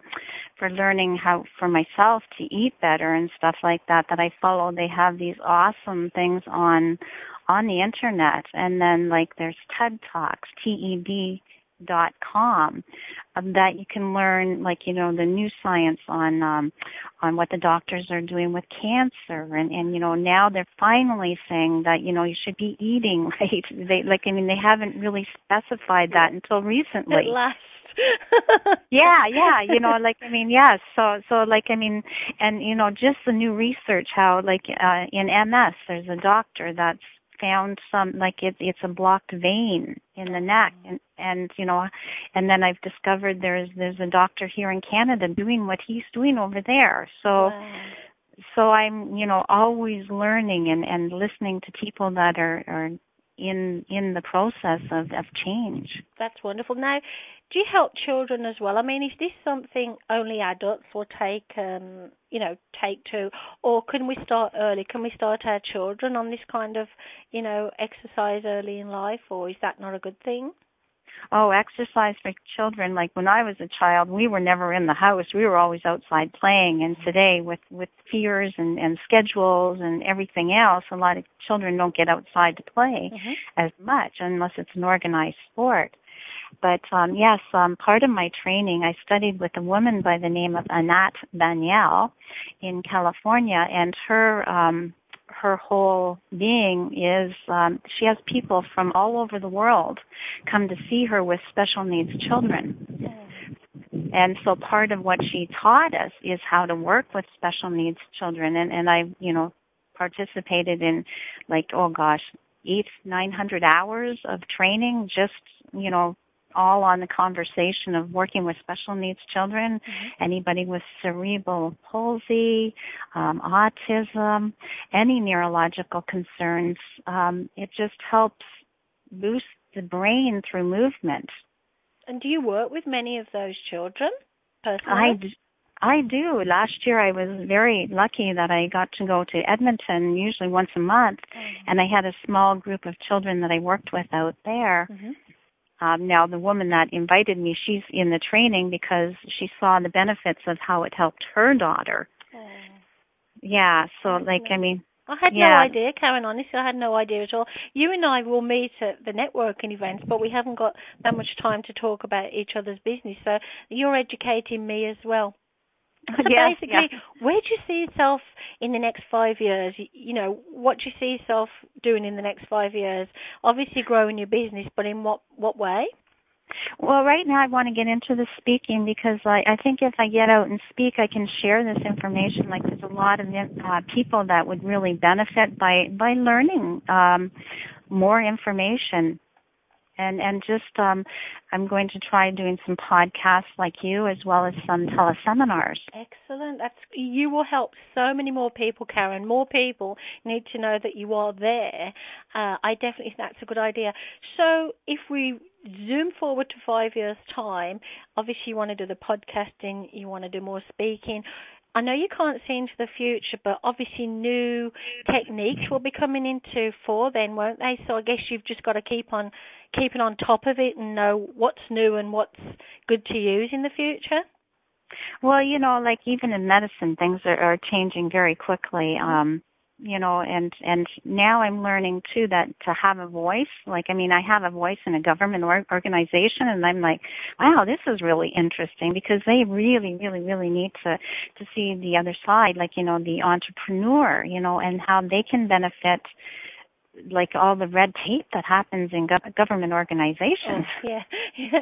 for 0.58 0.70
learning 0.70 1.18
how 1.22 1.44
for 1.60 1.68
myself 1.68 2.24
to 2.38 2.46
eat 2.46 2.74
better 2.82 3.14
and 3.14 3.30
stuff 3.38 3.56
like 3.62 3.82
that 3.88 4.06
that 4.10 4.20
I 4.20 4.32
follow. 4.42 4.72
They 4.72 4.88
have 4.88 5.20
these 5.20 5.36
awesome 5.46 6.12
things 6.16 6.44
on 6.48 6.98
on 7.48 7.68
the 7.68 7.82
internet 7.82 8.46
and 8.54 8.82
then 8.82 9.10
like 9.10 9.30
there's 9.38 9.58
TED 9.78 10.00
Talks, 10.12 10.50
T 10.64 10.72
E 10.72 11.04
D 11.06 11.42
dot 11.86 12.14
com 12.34 12.84
um, 13.36 13.54
that 13.54 13.74
you 13.78 13.86
can 13.92 14.14
learn 14.14 14.64
like 14.64 14.80
you 14.86 14.94
know 14.94 15.16
the 15.16 15.26
new 15.26 15.48
science 15.62 16.00
on 16.08 16.42
um 16.42 16.74
on 17.22 17.36
what 17.36 17.50
the 17.52 17.58
doctors 17.58 18.08
are 18.10 18.22
doing 18.22 18.52
with 18.54 18.64
cancer. 18.82 19.56
And 19.56 19.72
and 19.72 19.94
you 19.94 20.00
know 20.00 20.16
now 20.16 20.50
they're 20.50 20.66
finally 20.80 21.38
saying 21.48 21.84
that 21.86 22.02
you 22.02 22.14
know 22.14 22.24
you 22.24 22.36
should 22.44 22.58
be 22.58 22.76
eating 22.80 23.30
right? 23.40 23.64
They 23.72 24.04
like 24.04 24.22
i 24.26 24.32
mean 24.32 24.48
they 24.48 24.60
haven't 24.62 25.00
really 25.00 25.28
specified 25.34 26.12
that 26.14 26.32
until 26.32 26.62
recently. 26.62 27.28
At 27.28 27.32
last. 27.32 27.58
yeah 28.92 29.26
yeah 29.28 29.62
you 29.68 29.80
know 29.80 29.98
like 30.00 30.18
i 30.22 30.30
mean 30.30 30.52
yes 30.52 30.80
so 30.96 31.20
so 31.28 31.44
like 31.48 31.64
i 31.70 31.76
mean 31.76 32.04
and 32.40 32.62
you 32.62 32.76
know 32.76 32.92
just 32.92 33.18
the 33.26 33.32
new 33.32 33.56
research 33.56 34.08
how 34.16 34.40
like 34.46 34.62
uh 34.70 35.06
in 35.12 35.26
MS 35.26 35.74
there's 35.88 36.08
a 36.08 36.22
doctor 36.22 36.74
that's 36.78 37.00
found 37.40 37.80
some 37.92 38.14
like 38.18 38.42
it, 38.42 38.56
it's 38.60 38.80
a 38.84 38.88
blocked 38.88 39.32
vein 39.32 40.00
in 40.16 40.32
the 40.32 40.40
neck 40.40 40.74
mm-hmm. 40.80 40.90
and 40.90 41.00
and 41.18 41.52
you 41.58 41.66
know 41.66 41.86
and 42.36 42.50
then 42.50 42.64
I've 42.64 42.82
discovered 42.82 43.42
there's 43.42 43.70
there's 43.76 44.00
a 44.00 44.08
doctor 44.08 44.50
here 44.54 44.72
in 44.72 44.82
Canada 44.82 45.28
doing 45.28 45.68
what 45.68 45.80
he's 45.86 46.04
doing 46.14 46.38
over 46.38 46.62
there 46.66 47.10
so 47.24 47.30
wow. 47.30 47.76
so 48.56 48.62
I'm 48.72 49.16
you 49.16 49.26
know 49.26 49.46
always 49.50 50.10
learning 50.10 50.70
and 50.70 50.84
and 50.86 51.12
listening 51.12 51.62
to 51.66 51.72
people 51.84 52.12
that 52.12 52.38
are 52.38 52.64
are 52.68 52.90
in 53.38 53.86
in 53.90 54.14
the 54.14 54.22
process 54.22 54.82
of 54.92 55.06
of 55.12 55.26
change 55.46 56.04
that's 56.18 56.44
wonderful 56.44 56.76
now 56.76 57.00
do 57.52 57.60
you 57.60 57.66
help 57.72 57.94
children 58.06 58.46
as 58.46 58.56
well? 58.60 58.78
I 58.78 58.82
mean, 58.82 59.04
is 59.04 59.18
this 59.20 59.32
something 59.44 59.96
only 60.10 60.42
adults 60.42 60.84
will 60.94 61.06
take, 61.18 61.50
um, 61.58 62.12
you 62.30 62.40
know, 62.40 62.58
take 62.82 63.04
to, 63.12 63.30
or 63.64 63.82
can 63.84 64.06
we 64.06 64.18
start 64.24 64.52
early? 64.58 64.86
Can 64.90 65.02
we 65.02 65.12
start 65.16 65.46
our 65.46 65.62
children 65.72 66.18
on 66.18 66.30
this 66.30 66.42
kind 66.52 66.76
of, 66.76 66.88
you 67.32 67.42
know, 67.42 67.72
exercise 67.80 68.44
early 68.46 68.80
in 68.80 68.90
life, 68.90 69.22
or 69.30 69.50
is 69.50 69.56
that 69.62 69.80
not 69.80 69.96
a 69.96 70.00
good 70.00 70.20
thing? 70.24 70.52
Oh, 71.32 71.52
exercise 71.52 72.16
for 72.22 72.32
children. 72.56 72.96
Like 72.96 73.12
when 73.14 73.28
I 73.28 73.44
was 73.44 73.56
a 73.60 73.70
child, 73.80 74.10
we 74.10 74.28
were 74.28 74.40
never 74.40 74.74
in 74.74 74.86
the 74.86 74.94
house. 74.94 75.26
We 75.34 75.46
were 75.46 75.58
always 75.58 75.82
outside 75.86 76.32
playing. 76.34 76.84
And 76.84 76.96
today, 77.06 77.42
with 77.42 77.60
with 77.70 77.90
fears 78.12 78.54
and 78.58 78.80
and 78.80 78.98
schedules 79.04 79.80
and 79.82 80.04
everything 80.04 80.54
else, 80.54 80.86
a 80.92 80.96
lot 80.96 81.18
of 81.18 81.26
children 81.46 81.78
don't 81.78 81.96
get 81.96 82.10
outside 82.10 82.58
to 82.58 82.64
play 82.64 83.12
mm-hmm. 83.14 83.34
as 83.58 83.72
much 83.84 84.14
unless 84.20 84.52
it's 84.58 84.70
an 84.76 84.84
organized 84.84 85.38
sport. 85.52 85.96
But 86.62 86.82
um, 86.92 87.16
yes, 87.16 87.40
um, 87.54 87.76
part 87.76 88.04
of 88.04 88.10
my 88.10 88.30
training, 88.42 88.84
I 88.84 88.96
studied 89.06 89.40
with 89.40 89.52
a 89.58 89.62
woman 89.62 90.02
by 90.02 90.18
the 90.18 90.30
name 90.30 90.56
of 90.56 90.66
Anat 90.70 91.14
Baniel 91.34 92.12
in 92.62 92.82
California, 92.84 93.66
and 93.70 93.94
her 94.08 94.48
um, 94.50 94.94
her 95.28 95.58
whole 95.58 96.20
being 96.36 96.92
is 96.94 97.34
um, 97.48 97.80
she 98.00 98.06
has 98.06 98.18
people 98.26 98.64
from 98.74 98.92
all 98.94 99.20
over 99.20 99.40
the 99.40 99.48
world 99.48 100.00
come 100.50 100.68
to 100.68 100.76
see 100.90 101.06
her 101.06 101.24
with 101.24 101.40
special 101.50 101.84
needs 101.84 102.12
children. 102.28 102.88
And 104.14 104.38
so 104.44 104.56
part 104.56 104.92
of 104.92 105.04
what 105.04 105.20
she 105.32 105.50
taught 105.62 105.94
us 105.94 106.12
is 106.24 106.40
how 106.50 106.66
to 106.66 106.76
work 106.76 107.06
with 107.14 107.26
special 107.36 107.70
needs 107.70 107.98
children. 108.18 108.56
And, 108.56 108.72
and 108.72 108.90
I, 108.90 109.04
you 109.20 109.34
know, 109.34 109.54
participated 109.96 110.82
in 110.82 111.06
like, 111.50 111.68
oh 111.74 111.90
gosh, 111.90 112.22
eight, 112.66 112.88
nine 113.06 113.32
hundred 113.32 113.64
hours 113.64 114.20
of 114.28 114.42
training 114.56 115.10
just, 115.14 115.34
you 115.74 115.92
know, 115.92 116.16
all 116.56 116.84
on 116.84 117.00
the 117.00 117.08
conversation 117.08 117.96
of 117.96 118.12
working 118.12 118.46
with 118.46 118.56
special 118.60 118.96
needs 118.96 119.20
children, 119.34 119.80
mm-hmm. 119.80 120.24
anybody 120.24 120.66
with 120.66 120.82
cerebral 121.02 121.76
palsy, 121.90 122.74
um, 123.16 123.42
autism, 123.46 124.54
any 124.94 125.20
neurological 125.20 126.04
concerns. 126.04 126.78
Um, 127.06 127.50
it 127.56 127.70
just 127.78 127.96
helps 128.10 128.46
boost 129.12 129.46
the 129.76 129.82
brain 129.82 130.42
through 130.50 130.64
movement. 130.64 131.30
And 132.08 132.22
do 132.22 132.28
you 132.28 132.42
work 132.42 132.72
with 132.72 132.86
many 132.88 133.18
of 133.18 133.28
those 133.34 133.56
children 133.70 134.10
personally? 134.64 135.14
I 135.14 135.14
do. 135.16 135.28
I 135.82 136.02
do. 136.02 136.44
Last 136.44 136.86
year 136.86 137.00
I 137.00 137.12
was 137.12 137.48
very 137.48 137.88
lucky 137.92 138.34
that 138.34 138.50
I 138.50 138.68
got 138.68 138.90
to 138.94 139.06
go 139.06 139.24
to 139.24 139.50
Edmonton 139.50 140.18
usually 140.18 140.50
once 140.50 140.70
a 140.76 140.80
month 140.80 141.20
mm-hmm. 141.20 141.70
and 141.70 141.80
I 141.80 141.86
had 141.86 142.06
a 142.06 142.14
small 142.26 142.56
group 142.56 142.86
of 142.86 142.96
children 143.08 143.42
that 143.42 143.52
I 143.52 143.60
worked 143.60 143.90
with 143.94 144.08
out 144.12 144.36
there. 144.44 144.88
Mm-hmm. 144.92 145.12
Um, 145.80 146.08
now, 146.08 146.26
the 146.26 146.40
woman 146.40 146.70
that 146.70 146.90
invited 146.92 147.38
me, 147.38 147.56
she's 147.66 147.84
in 147.92 148.10
the 148.10 148.20
training 148.20 148.70
because 148.70 149.14
she 149.38 149.50
saw 149.60 149.80
the 149.80 149.90
benefits 149.90 150.42
of 150.48 150.58
how 150.60 150.84
it 150.84 150.94
helped 150.96 151.24
her 151.36 151.54
daughter. 151.54 152.08
Oh. 152.34 152.40
Yeah, 153.42 153.86
so 154.02 154.18
like 154.18 154.42
I 154.50 154.58
mean, 154.58 154.84
I 155.08 155.16
had 155.22 155.34
Yeah. 155.34 155.50
no 155.50 155.58
idea, 155.58 155.94
Karen. 155.94 156.26
Honestly, 156.26 156.60
I 156.60 156.66
had 156.66 156.76
no 156.76 156.96
idea 156.96 157.24
at 157.24 157.34
all. 157.34 157.48
You 157.74 157.94
and 157.94 158.06
I 158.06 158.24
will 158.24 158.42
meet 158.42 158.72
at 158.82 159.04
the 159.06 159.12
networking 159.12 159.72
events, 159.72 160.04
but 160.08 160.20
we 160.20 160.30
haven't 160.30 160.56
got 160.56 160.76
that 161.04 161.14
much 161.16 161.36
time 161.42 161.62
to 161.64 161.74
talk 161.74 162.04
about 162.04 162.34
each 162.34 162.56
other's 162.56 162.80
business. 162.80 163.18
So 163.24 163.40
you're 163.70 163.96
educating 163.96 164.66
me 164.66 164.86
as 164.86 164.98
well. 165.06 165.36
So 166.16 166.24
Yes, 166.30 166.56
basically, 166.56 166.90
yeah. 166.92 167.00
where 167.20 167.36
do 167.42 167.48
you 167.52 167.58
see 167.68 167.86
yourself 167.86 168.22
in 168.62 168.72
the 168.72 168.80
next 168.80 169.04
five 169.12 169.38
years? 169.40 169.74
You, 169.78 169.88
you 169.92 170.14
know, 170.14 170.40
what 170.52 170.78
do 170.78 170.84
you 170.86 170.92
see 171.00 171.18
yourself 171.20 171.50
doing 171.84 172.06
in 172.06 172.16
the 172.16 172.22
next 172.22 172.48
five 172.48 172.74
years? 172.74 173.08
Obviously, 173.44 173.82
growing 173.84 174.18
your 174.18 174.28
business, 174.28 174.68
but 174.76 174.86
in 174.86 175.04
what 175.04 175.22
what 175.36 175.58
way? 175.58 175.88
Well, 176.80 177.04
right 177.04 177.28
now 177.28 177.44
I 177.44 177.48
want 177.48 177.68
to 177.68 177.74
get 177.74 177.88
into 177.88 178.16
the 178.16 178.28
speaking 178.38 178.86
because 178.86 179.20
I, 179.26 179.44
I 179.46 179.58
think 179.62 179.80
if 179.82 179.94
I 180.00 180.08
get 180.08 180.30
out 180.30 180.48
and 180.48 180.62
speak, 180.70 180.94
I 180.98 181.08
can 181.08 181.28
share 181.42 181.64
this 181.64 181.84
information. 181.86 182.50
Like 182.50 182.64
there's 182.64 182.84
a 182.84 182.94
lot 182.94 183.20
of 183.20 183.28
uh, 183.28 183.82
people 183.94 184.24
that 184.28 184.48
would 184.48 184.64
really 184.64 184.94
benefit 184.94 185.58
by 185.60 185.88
by 185.92 186.14
learning 186.14 186.82
um, 186.88 187.32
more 187.90 188.22
information, 188.22 189.20
and 189.98 190.22
and 190.22 190.44
just 190.46 190.78
um, 190.80 191.04
I'm 191.52 191.68
going 191.68 191.90
to 191.90 192.00
try 192.00 192.30
doing 192.32 192.58
some 192.66 192.76
podcasts 192.76 193.54
like 193.58 193.76
you 193.82 194.08
as 194.08 194.18
well 194.26 194.46
as 194.46 194.54
some 194.66 194.88
teleseminars. 194.88 195.78
Excellent. 195.94 196.60
That's 196.60 196.76
you 196.94 197.30
will 197.30 197.44
help 197.44 197.72
so 197.96 198.14
many 198.14 198.32
more 198.32 198.52
people, 198.52 198.86
Karen. 198.86 199.28
More 199.28 199.46
people 199.46 199.98
need 200.26 200.44
to 200.54 200.60
know 200.60 200.78
that 200.82 200.96
you 200.96 201.14
are 201.14 201.34
there. 201.34 201.94
Uh, 202.36 202.58
I 202.64 202.74
definitely 202.74 203.06
think 203.06 203.18
that's 203.18 203.42
a 203.42 203.46
good 203.46 203.58
idea. 203.58 203.94
So 204.36 204.74
if 204.88 205.00
we 205.10 205.40
zoom 205.88 206.12
forward 206.20 206.50
to 206.50 206.56
five 206.66 206.92
years' 206.96 207.18
time, 207.34 207.80
obviously 208.16 208.44
you 208.48 208.56
want 208.56 208.70
to 208.70 208.76
do 208.76 208.86
the 208.86 208.96
podcasting, 208.96 209.88
you 209.92 210.08
want 210.08 210.24
to 210.24 210.30
do 210.30 210.42
more 210.42 210.62
speaking. 210.70 211.24
I 211.78 211.82
know 211.82 211.94
you 211.94 212.08
can't 212.10 212.42
see 212.48 212.58
into 212.58 212.74
the 212.80 212.88
future, 212.98 213.40
but 213.44 213.60
obviously 213.64 214.08
new 214.08 214.72
techniques 215.06 215.70
will 215.70 215.78
be 215.78 215.92
coming 215.92 216.26
into 216.26 216.72
fore 216.88 217.12
then, 217.14 217.36
won't 217.36 217.60
they? 217.60 217.80
So 217.86 217.94
I 217.94 218.02
guess 218.02 218.18
you've 218.32 218.46
just 218.46 218.64
got 218.64 218.74
to 218.74 218.82
keep 218.82 219.14
on 219.14 219.30
keeping 219.80 220.02
on 220.02 220.18
top 220.18 220.48
of 220.48 220.58
it 220.58 220.76
and 220.76 220.96
know 220.96 221.30
what's 221.36 221.62
new 221.70 221.98
and 221.98 222.12
what's 222.12 222.40
good 222.88 223.06
to 223.06 223.14
use 223.14 223.52
in 223.54 223.62
the 223.62 223.70
future. 223.76 224.22
Well, 225.22 225.44
you 225.44 225.60
know, 225.60 225.80
like 225.86 226.00
even 226.08 226.32
in 226.32 226.48
medicine, 226.48 226.96
things 226.98 227.20
are, 227.26 227.38
are 227.38 227.60
changing 227.72 228.10
very 228.12 228.34
quickly. 228.34 228.98
Um, 229.00 229.44
you 229.80 230.00
know, 230.00 230.22
and 230.22 230.52
and 230.62 230.88
now 231.06 231.42
I'm 231.42 231.62
learning 231.62 232.02
too 232.14 232.28
that 232.30 232.48
to 232.66 232.74
have 232.74 233.00
a 233.00 233.08
voice. 233.08 233.46
Like, 233.66 233.86
I 233.90 233.94
mean, 233.94 234.12
I 234.12 234.22
have 234.22 234.44
a 234.44 234.50
voice 234.50 234.78
in 234.86 234.96
a 234.96 235.02
government 235.02 235.44
or- 235.44 235.66
organization, 235.72 236.48
and 236.48 236.66
I'm 236.66 236.82
like, 236.82 237.02
wow, 237.40 237.64
this 237.66 237.80
is 237.86 238.02
really 238.02 238.32
interesting 238.36 238.94
because 238.94 239.22
they 239.26 239.44
really, 239.48 239.98
really, 240.02 240.22
really 240.22 240.50
need 240.50 240.72
to 240.84 240.98
to 241.38 241.46
see 241.54 241.76
the 241.80 241.98
other 241.98 242.16
side, 242.26 242.58
like 242.58 242.72
you 242.76 242.84
know, 242.84 243.00
the 243.00 243.22
entrepreneur, 243.22 244.26
you 244.26 244.42
know, 244.42 244.60
and 244.60 244.82
how 244.82 245.02
they 245.02 245.24
can 245.30 245.48
benefit 245.48 246.02
like 247.12 247.30
all 247.36 247.56
the 247.56 247.68
red 247.68 247.94
tape 248.06 248.26
that 248.34 248.46
happens 248.46 248.92
in 248.94 249.08
gov- 249.08 249.36
government 249.36 249.74
organizations. 249.74 250.38
Oh, 250.50 250.64
yeah, 250.84 251.04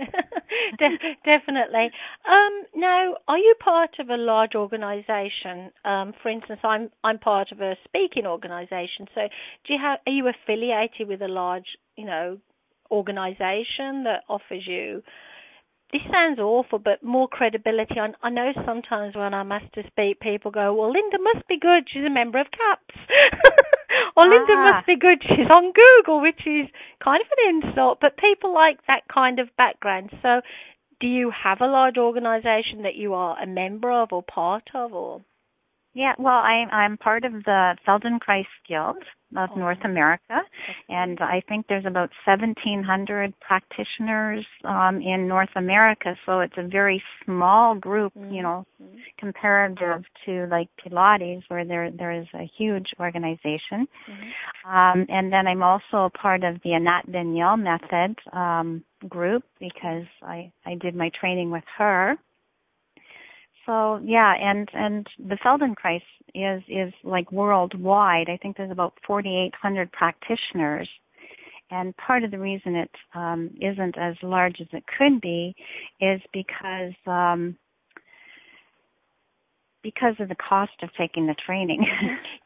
De- 0.79 0.97
definitely. 1.23 1.89
Um, 2.29 2.63
now, 2.75 3.15
are 3.27 3.37
you 3.37 3.55
part 3.63 3.91
of 3.99 4.09
a 4.09 4.17
large 4.17 4.55
organisation? 4.55 5.71
Um, 5.83 6.13
for 6.21 6.29
instance, 6.29 6.59
I'm 6.63 6.89
I'm 7.03 7.19
part 7.19 7.51
of 7.51 7.61
a 7.61 7.75
speaking 7.85 8.25
organisation. 8.25 9.07
So, 9.13 9.21
do 9.67 9.73
you 9.73 9.79
have 9.81 9.99
are 10.05 10.11
you 10.11 10.27
affiliated 10.27 11.07
with 11.07 11.21
a 11.21 11.27
large, 11.27 11.77
you 11.95 12.05
know, 12.05 12.37
organisation 12.91 14.03
that 14.03 14.21
offers 14.29 14.65
you? 14.65 15.03
This 15.95 16.11
sounds 16.11 16.39
awful, 16.39 16.77
but 16.77 17.01
more 17.03 17.29
credibility. 17.29 17.95
I, 18.01 18.11
I 18.21 18.29
know 18.29 18.51
sometimes 18.65 19.15
when 19.15 19.33
I'm 19.33 19.49
asked 19.53 19.71
to 19.75 19.83
speak, 19.87 20.19
people 20.19 20.51
go, 20.51 20.73
"Well, 20.73 20.91
Linda 20.91 21.17
must 21.23 21.47
be 21.47 21.57
good. 21.57 21.87
She's 21.87 22.03
a 22.03 22.09
member 22.09 22.37
of 22.37 22.47
CAPS." 22.51 22.99
or 24.17 24.23
Linda 24.27 24.55
Ah. 24.57 24.71
must 24.73 24.87
be 24.87 24.97
good. 24.97 25.23
She's 25.23 25.47
on 25.55 25.71
Google, 25.71 26.19
which 26.19 26.41
is 26.45 26.67
kind 27.01 27.21
of 27.21 27.27
an 27.37 27.43
insult, 27.63 27.99
but 28.01 28.17
people 28.17 28.53
like 28.53 28.85
that 28.87 29.07
kind 29.07 29.39
of 29.39 29.55
background. 29.55 30.09
So, 30.21 30.41
do 30.99 31.07
you 31.07 31.31
have 31.31 31.61
a 31.61 31.67
large 31.67 31.97
organisation 31.97 32.81
that 32.83 32.95
you 32.95 33.13
are 33.13 33.41
a 33.41 33.47
member 33.47 33.89
of 33.89 34.11
or 34.11 34.21
part 34.21 34.67
of, 34.73 34.93
or? 34.93 35.21
Yeah, 35.93 36.15
well, 36.19 36.43
I'm 36.43 36.69
I'm 36.71 36.97
part 36.97 37.23
of 37.23 37.31
the 37.45 37.77
Feldenkrais 37.87 38.51
Guild 38.67 39.01
of 39.35 39.49
Oh. 39.51 39.59
North 39.59 39.83
America, 39.83 40.41
and 40.89 41.19
I 41.19 41.41
think 41.41 41.67
there's 41.67 41.85
about 41.85 42.11
1,700 42.25 43.33
practitioners 43.39 44.45
um, 44.63 45.01
in 45.01 45.27
North 45.27 45.49
America. 45.55 46.15
So 46.25 46.39
it's 46.41 46.57
a 46.57 46.63
very 46.63 47.03
small 47.23 47.75
group, 47.75 48.13
you 48.29 48.41
know, 48.41 48.65
Mhm. 48.81 49.01
comparative 49.17 50.05
to 50.25 50.45
like 50.47 50.69
Pilates, 50.77 51.43
where 51.49 51.65
there 51.65 51.89
there 51.91 52.11
is 52.11 52.27
a 52.33 52.43
huge 52.43 52.93
organization. 52.99 53.87
Mhm. 54.07 54.33
Um, 54.65 55.05
and 55.09 55.31
then 55.33 55.47
I'm 55.47 55.63
also 55.63 56.05
a 56.05 56.09
part 56.09 56.43
of 56.43 56.61
the 56.61 56.73
Anat 56.73 57.11
Baniel 57.11 57.57
method 57.57 58.17
um, 58.33 58.83
group 59.09 59.43
because 59.59 60.05
I 60.21 60.51
I 60.65 60.75
did 60.75 60.95
my 60.95 61.09
training 61.09 61.51
with 61.51 61.65
her. 61.77 62.17
So 63.65 63.99
yeah, 64.03 64.33
and 64.39 64.69
and 64.73 65.07
the 65.17 65.37
Feldenkrais 65.43 66.01
is 66.33 66.63
is 66.67 66.93
like 67.03 67.31
worldwide. 67.31 68.29
I 68.29 68.37
think 68.37 68.57
there's 68.57 68.71
about 68.71 68.93
4,800 69.07 69.91
practitioners, 69.91 70.89
and 71.71 71.95
part 71.97 72.23
of 72.23 72.31
the 72.31 72.39
reason 72.39 72.75
it 72.75 72.91
um, 73.15 73.49
isn't 73.61 73.97
as 73.97 74.15
large 74.21 74.57
as 74.61 74.67
it 74.71 74.83
could 74.97 75.19
be 75.21 75.55
is 75.99 76.21
because 76.31 76.93
um, 77.07 77.57
because 79.85 80.15
of 80.19 80.29
the 80.29 80.35
cost 80.35 80.71
of 80.81 80.89
taking 80.97 81.27
the 81.27 81.35
training. 81.45 81.85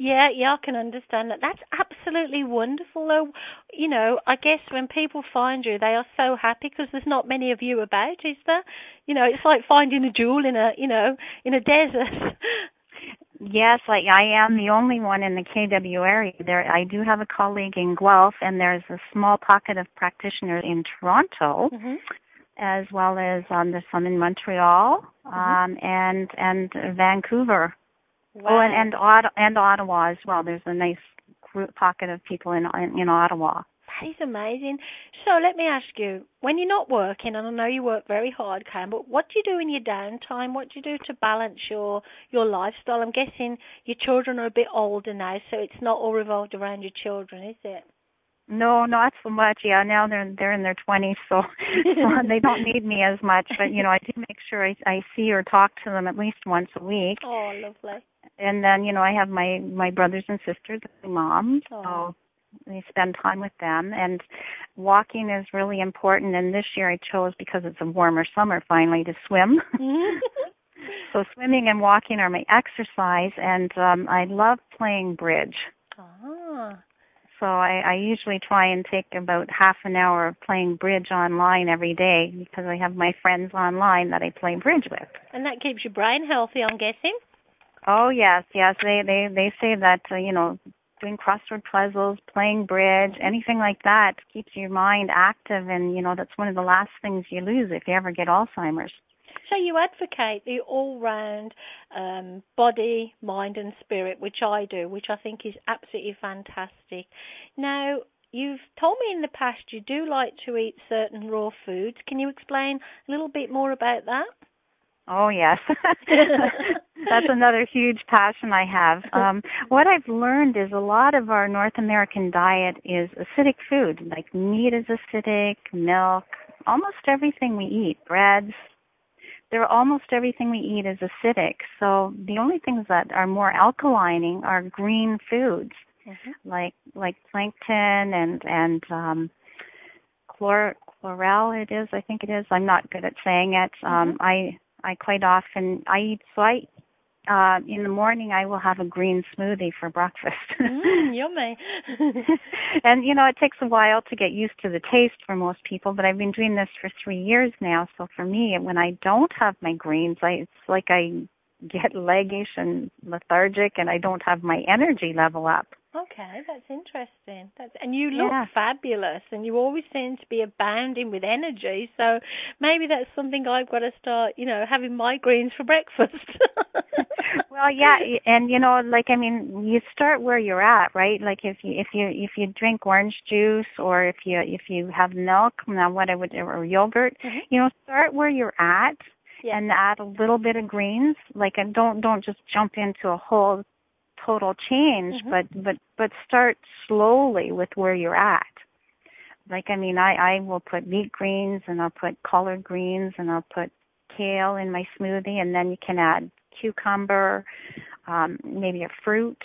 Yeah, 0.01 0.29
yeah, 0.33 0.55
I 0.55 0.65
can 0.65 0.77
understand 0.77 1.29
that. 1.29 1.39
That's 1.41 1.59
absolutely 1.77 2.45
wonderful, 2.45 3.05
though. 3.05 3.27
You 3.73 3.89
know, 3.89 4.17
I 4.25 4.37
guess 4.37 4.59
when 4.71 4.87
people 4.87 5.23
find 5.33 5.65
you, 5.65 5.77
they 5.77 5.87
are 5.87 6.05
so 6.15 6.37
happy 6.41 6.69
because 6.69 6.87
there's 6.93 7.03
not 7.05 7.27
many 7.27 7.51
of 7.51 7.61
you 7.61 7.81
about, 7.81 8.15
is 8.23 8.37
there? 8.45 8.63
You 9.07 9.13
know, 9.13 9.25
it's 9.25 9.43
like 9.43 9.63
finding 9.67 10.05
a 10.05 10.11
jewel 10.13 10.45
in 10.45 10.55
a, 10.55 10.71
you 10.77 10.87
know, 10.87 11.17
in 11.43 11.53
a 11.53 11.59
desert. 11.59 12.37
Yes, 13.41 13.79
like 13.87 14.03
I 14.11 14.23
am 14.43 14.57
the 14.57 14.69
only 14.69 14.99
one 14.99 15.23
in 15.23 15.35
the 15.35 15.43
KW 15.43 16.05
area. 16.05 16.33
There, 16.45 16.69
I 16.69 16.83
do 16.83 17.03
have 17.03 17.21
a 17.21 17.25
colleague 17.25 17.77
in 17.77 17.95
Guelph, 17.97 18.35
and 18.41 18.59
there's 18.59 18.83
a 18.89 18.97
small 19.13 19.37
pocket 19.37 19.77
of 19.77 19.87
practitioners 19.95 20.63
in 20.65 20.83
Toronto, 20.99 21.69
hmm 21.71 21.95
as 22.59 22.85
well 22.91 23.17
as 23.17 23.43
um, 23.49 23.71
there's 23.71 23.83
some 23.91 24.05
in 24.05 24.17
Montreal 24.17 25.03
um, 25.25 25.77
and 25.81 26.29
and 26.37 26.71
Vancouver. 26.95 27.75
Wow. 28.33 28.49
Oh, 28.51 28.59
and 28.59 28.73
and, 28.73 28.93
Ot- 28.95 29.33
and 29.35 29.57
Ottawa 29.57 30.11
as 30.11 30.17
well. 30.25 30.43
There's 30.43 30.61
a 30.65 30.73
nice 30.73 30.97
group 31.41 31.73
pocket 31.75 32.09
of 32.09 32.23
people 32.23 32.51
in 32.51 32.65
in, 32.75 32.99
in 32.99 33.09
Ottawa. 33.09 33.63
That 34.01 34.09
is 34.09 34.15
amazing. 34.21 34.77
So 35.25 35.31
let 35.43 35.55
me 35.57 35.65
ask 35.65 35.87
you, 35.97 36.25
when 36.41 36.57
you're 36.57 36.67
not 36.67 36.89
working, 36.89 37.35
and 37.35 37.45
I 37.45 37.49
know 37.49 37.65
you 37.65 37.83
work 37.83 38.07
very 38.07 38.31
hard, 38.31 38.65
Cam, 38.71 38.89
but 38.89 39.09
what 39.09 39.25
do 39.27 39.39
you 39.39 39.43
do 39.43 39.59
in 39.59 39.69
your 39.69 39.81
downtime? 39.81 40.53
What 40.53 40.69
do 40.69 40.73
you 40.75 40.81
do 40.81 40.97
to 41.05 41.13
balance 41.15 41.59
your 41.69 42.01
your 42.31 42.45
lifestyle? 42.45 43.01
I'm 43.01 43.11
guessing 43.11 43.57
your 43.85 43.97
children 43.99 44.39
are 44.39 44.45
a 44.45 44.51
bit 44.51 44.67
older 44.73 45.13
now, 45.13 45.37
so 45.49 45.57
it's 45.57 45.81
not 45.81 45.97
all 45.97 46.13
revolved 46.13 46.53
around 46.53 46.81
your 46.83 46.91
children, 47.03 47.43
is 47.43 47.55
it? 47.63 47.83
No, 48.49 48.85
not 48.85 49.13
so 49.21 49.29
much. 49.29 49.59
Yeah, 49.63 49.83
now 49.83 50.07
they're 50.07 50.33
they're 50.37 50.53
in 50.53 50.63
their 50.63 50.75
twenties, 50.83 51.17
so, 51.29 51.43
so 51.83 52.09
they 52.27 52.39
don't 52.39 52.63
need 52.63 52.83
me 52.83 53.03
as 53.03 53.19
much. 53.21 53.47
But 53.57 53.71
you 53.71 53.83
know, 53.83 53.89
I 53.89 53.99
do 53.99 54.11
make 54.17 54.37
sure 54.49 54.65
I 54.65 54.75
I 54.87 55.01
see 55.15 55.31
or 55.31 55.43
talk 55.43 55.71
to 55.83 55.91
them 55.91 56.07
at 56.07 56.17
least 56.17 56.37
once 56.47 56.69
a 56.75 56.83
week. 56.83 57.19
Oh, 57.23 57.51
lovely. 57.61 57.99
and 58.39 58.63
then 58.63 58.83
you 58.83 58.91
know 58.91 59.01
I 59.01 59.13
have 59.13 59.29
my 59.29 59.59
my 59.59 59.91
brothers 59.91 60.25
and 60.27 60.39
sisters, 60.45 60.81
my 61.03 61.09
mom, 61.09 61.61
Aw. 61.71 61.83
so 61.83 62.15
we 62.65 62.83
spend 62.89 63.15
time 63.21 63.39
with 63.39 63.51
them. 63.59 63.91
And 63.93 64.21
walking 64.75 65.29
is 65.29 65.45
really 65.53 65.79
important. 65.79 66.35
And 66.35 66.51
this 66.51 66.65
year 66.75 66.89
I 66.89 66.97
chose 67.11 67.33
because 67.37 67.61
it's 67.65 67.77
a 67.81 67.85
warmer 67.85 68.25
summer 68.33 68.63
finally 68.67 69.03
to 69.03 69.13
swim. 69.27 69.61
so 71.13 71.23
swimming 71.35 71.67
and 71.67 71.81
walking 71.81 72.19
are 72.19 72.31
my 72.31 72.43
exercise, 72.49 73.31
and 73.37 73.71
um 73.77 74.07
I 74.09 74.25
love 74.25 74.57
playing 74.75 75.15
bridge. 75.15 75.55
So 77.39 77.45
I, 77.45 77.81
I 77.85 77.93
usually 77.95 78.39
try 78.45 78.67
and 78.67 78.85
take 78.91 79.05
about 79.15 79.49
half 79.49 79.77
an 79.85 79.95
hour 79.95 80.27
of 80.27 80.39
playing 80.41 80.75
bridge 80.75 81.07
online 81.11 81.69
every 81.69 81.93
day 81.93 82.33
because 82.37 82.65
I 82.65 82.75
have 82.75 82.95
my 82.95 83.13
friends 83.21 83.53
online 83.53 84.09
that 84.09 84.21
I 84.21 84.31
play 84.31 84.55
bridge 84.55 84.87
with. 84.91 85.07
And 85.31 85.45
that 85.45 85.61
keeps 85.61 85.83
your 85.83 85.93
brain 85.93 86.27
healthy, 86.27 86.61
I'm 86.61 86.77
guessing. 86.77 87.17
Oh 87.87 88.09
yes, 88.09 88.43
yes. 88.53 88.75
They 88.83 89.01
they 89.05 89.29
they 89.33 89.53
say 89.61 89.75
that 89.79 90.01
uh, 90.11 90.15
you 90.15 90.33
know 90.33 90.59
doing 90.99 91.17
crossword 91.17 91.61
puzzles, 91.71 92.17
playing 92.33 92.65
bridge, 92.65 93.13
anything 93.21 93.57
like 93.57 93.81
that 93.83 94.15
keeps 94.33 94.51
your 94.53 94.69
mind 94.69 95.09
active, 95.13 95.69
and 95.69 95.95
you 95.95 96.01
know 96.01 96.13
that's 96.15 96.37
one 96.37 96.49
of 96.49 96.55
the 96.55 96.61
last 96.61 96.91
things 97.01 97.25
you 97.29 97.41
lose 97.41 97.69
if 97.71 97.83
you 97.87 97.93
ever 97.93 98.11
get 98.11 98.27
Alzheimer's. 98.27 98.91
So 99.49 99.55
you 99.55 99.77
advocate 99.77 100.45
the 100.45 100.59
all-round 100.67 101.53
um, 101.95 102.43
body, 102.55 103.15
mind, 103.21 103.57
and 103.57 103.73
spirit, 103.79 104.19
which 104.19 104.37
I 104.43 104.65
do, 104.65 104.87
which 104.87 105.07
I 105.09 105.15
think 105.15 105.41
is 105.45 105.55
absolutely 105.67 106.15
fantastic. 106.21 107.07
Now, 107.57 107.99
you've 108.31 108.59
told 108.79 108.97
me 108.99 109.15
in 109.15 109.21
the 109.21 109.27
past 109.27 109.59
you 109.71 109.81
do 109.81 110.07
like 110.07 110.33
to 110.45 110.55
eat 110.57 110.75
certain 110.87 111.27
raw 111.29 111.49
foods. 111.65 111.97
Can 112.07 112.19
you 112.19 112.29
explain 112.29 112.79
a 113.07 113.11
little 113.11 113.29
bit 113.29 113.51
more 113.51 113.71
about 113.71 114.05
that? 114.05 114.25
Oh 115.11 115.29
yes. 115.29 115.57
that's 117.09 117.25
another 117.27 117.65
huge 117.71 118.01
passion 118.07 118.53
I 118.53 118.63
have. 118.71 119.01
Um, 119.11 119.41
what 119.69 119.87
I've 119.87 120.07
learned 120.07 120.55
is 120.55 120.71
a 120.71 120.79
lot 120.79 121.15
of 121.15 121.31
our 121.31 121.47
North 121.47 121.73
American 121.77 122.29
diet 122.29 122.75
is 122.85 123.09
acidic 123.17 123.55
food, 123.67 124.01
like 124.15 124.31
meat 124.35 124.73
is 124.75 124.85
acidic, 124.85 125.55
milk, 125.73 126.25
almost 126.67 127.07
everything 127.07 127.57
we 127.57 127.65
eat, 127.65 127.97
breads. 128.07 128.53
They're 129.51 129.65
almost 129.65 130.05
everything 130.11 130.51
we 130.51 130.59
eat 130.59 130.85
is 130.85 130.99
acidic. 130.99 131.55
So 131.79 132.13
the 132.25 132.37
only 132.37 132.59
things 132.59 132.85
that 132.87 133.11
are 133.11 133.27
more 133.27 133.51
alkalining 133.51 134.43
are 134.43 134.61
green 134.61 135.17
foods, 135.29 135.71
mm-hmm. 136.07 136.49
like 136.49 136.73
like 136.93 137.15
plankton 137.31 138.13
and 138.13 138.41
and 138.45 138.83
um, 138.91 139.29
chlor 140.29 140.73
chloral. 141.01 141.51
It 141.51 141.71
is, 141.73 141.87
I 141.91 142.01
think 142.01 142.23
it 142.23 142.29
is. 142.29 142.45
I'm 142.51 142.65
not 142.65 142.89
good 142.91 143.05
at 143.05 143.15
saying 143.23 143.53
it. 143.53 143.71
Um, 143.83 144.13
mm-hmm. 144.13 144.21
I 144.21 144.57
I 144.83 144.95
quite 144.95 145.23
often 145.23 145.83
I 145.87 145.99
eat 145.99 146.21
so 146.35 146.41
I 146.41 146.67
uh 147.27 147.59
in 147.67 147.83
the 147.83 147.89
morning 147.89 148.31
I 148.31 148.45
will 148.45 148.59
have 148.59 148.79
a 148.79 148.85
green 148.85 149.23
smoothie 149.35 149.71
for 149.79 149.89
breakfast. 149.89 150.35
mm, 150.59 151.15
yummy. 151.15 151.57
and 152.83 153.03
you 153.05 153.13
know, 153.15 153.25
it 153.25 153.37
takes 153.39 153.57
a 153.61 153.67
while 153.67 154.01
to 154.03 154.15
get 154.15 154.31
used 154.31 154.53
to 154.61 154.69
the 154.69 154.81
taste 154.91 155.19
for 155.25 155.35
most 155.35 155.63
people, 155.63 155.93
but 155.93 156.05
I've 156.05 156.17
been 156.17 156.31
doing 156.31 156.55
this 156.55 156.69
for 156.79 156.89
3 157.03 157.17
years 157.17 157.51
now, 157.61 157.87
so 157.97 158.07
for 158.15 158.25
me 158.25 158.57
when 158.59 158.77
I 158.77 158.97
don't 159.01 159.31
have 159.37 159.55
my 159.61 159.73
greens, 159.73 160.17
I 160.21 160.31
it's 160.43 160.51
like 160.67 160.85
I 160.89 161.27
get 161.67 161.93
leggish 161.93 162.47
and 162.55 162.89
lethargic 163.05 163.73
and 163.77 163.89
I 163.89 163.97
don't 163.97 164.21
have 164.23 164.43
my 164.43 164.63
energy 164.67 165.13
level 165.15 165.45
up. 165.45 165.67
Okay, 165.95 166.41
that's 166.45 166.69
interesting. 166.69 167.51
That's 167.57 167.71
and 167.81 167.95
you 167.95 168.11
look 168.11 168.29
yeah. 168.29 168.45
fabulous, 168.53 169.23
and 169.31 169.43
you 169.43 169.57
always 169.57 169.83
seem 169.91 170.17
to 170.17 170.25
be 170.29 170.41
abounding 170.41 171.09
with 171.09 171.23
energy. 171.23 171.89
So 171.97 172.19
maybe 172.59 172.85
that's 172.87 173.09
something 173.15 173.47
I've 173.47 173.71
got 173.71 173.79
to 173.79 173.89
start, 173.99 174.33
you 174.37 174.45
know, 174.45 174.65
having 174.69 174.95
my 174.95 175.17
greens 175.17 175.51
for 175.57 175.63
breakfast. 175.63 176.13
well, 177.51 177.71
yeah, 177.73 177.97
and 178.27 178.51
you 178.51 178.59
know, 178.59 178.81
like 178.85 179.09
I 179.09 179.15
mean, 179.15 179.65
you 179.67 179.81
start 179.91 180.21
where 180.21 180.37
you're 180.37 180.61
at, 180.61 180.93
right? 180.93 181.19
Like 181.21 181.39
if 181.43 181.57
you 181.63 181.79
if 181.79 181.87
you 181.91 182.07
if 182.07 182.31
you 182.37 182.47
drink 182.47 182.85
orange 182.85 183.15
juice 183.27 183.65
or 183.79 184.05
if 184.05 184.17
you 184.25 184.39
if 184.45 184.61
you 184.69 184.91
have 184.95 185.13
milk, 185.13 185.53
now 185.67 185.91
what 185.91 186.11
I 186.11 186.15
would 186.15 186.35
or 186.35 186.63
yogurt, 186.65 187.17
mm-hmm. 187.25 187.39
you 187.49 187.59
know, 187.59 187.69
start 187.83 188.13
where 188.13 188.29
you're 188.29 188.53
at. 188.59 188.97
Yeah. 189.41 189.57
and 189.57 189.71
add 189.71 189.99
a 189.99 190.03
little 190.03 190.37
bit 190.37 190.57
of 190.57 190.67
greens 190.67 191.15
like 191.33 191.53
and 191.55 191.73
don't 191.73 192.01
don't 192.01 192.25
just 192.25 192.39
jump 192.53 192.73
into 192.75 193.07
a 193.07 193.15
whole 193.15 193.63
total 194.25 194.53
change, 194.53 195.15
mm-hmm. 195.23 195.29
but 195.29 195.63
but 195.63 195.75
but 195.97 196.11
start 196.27 196.57
slowly 196.87 197.51
with 197.51 197.69
where 197.75 197.95
you're 197.95 198.15
at. 198.15 198.45
Like 199.49 199.69
I 199.69 199.75
mean, 199.75 199.97
I 199.97 200.15
I 200.15 200.39
will 200.41 200.59
put 200.59 200.87
meat 200.87 201.11
greens 201.11 201.61
and 201.67 201.81
I'll 201.81 201.89
put 201.89 202.21
collard 202.23 202.63
greens 202.63 203.13
and 203.17 203.31
I'll 203.31 203.45
put 203.53 203.71
kale 204.15 204.55
in 204.55 204.71
my 204.71 204.87
smoothie, 204.99 205.41
and 205.41 205.53
then 205.53 205.71
you 205.71 205.77
can 205.85 205.97
add 205.97 206.29
cucumber, 206.59 207.45
um, 208.07 208.37
maybe 208.43 208.83
a 208.83 208.89
fruit, 209.03 209.41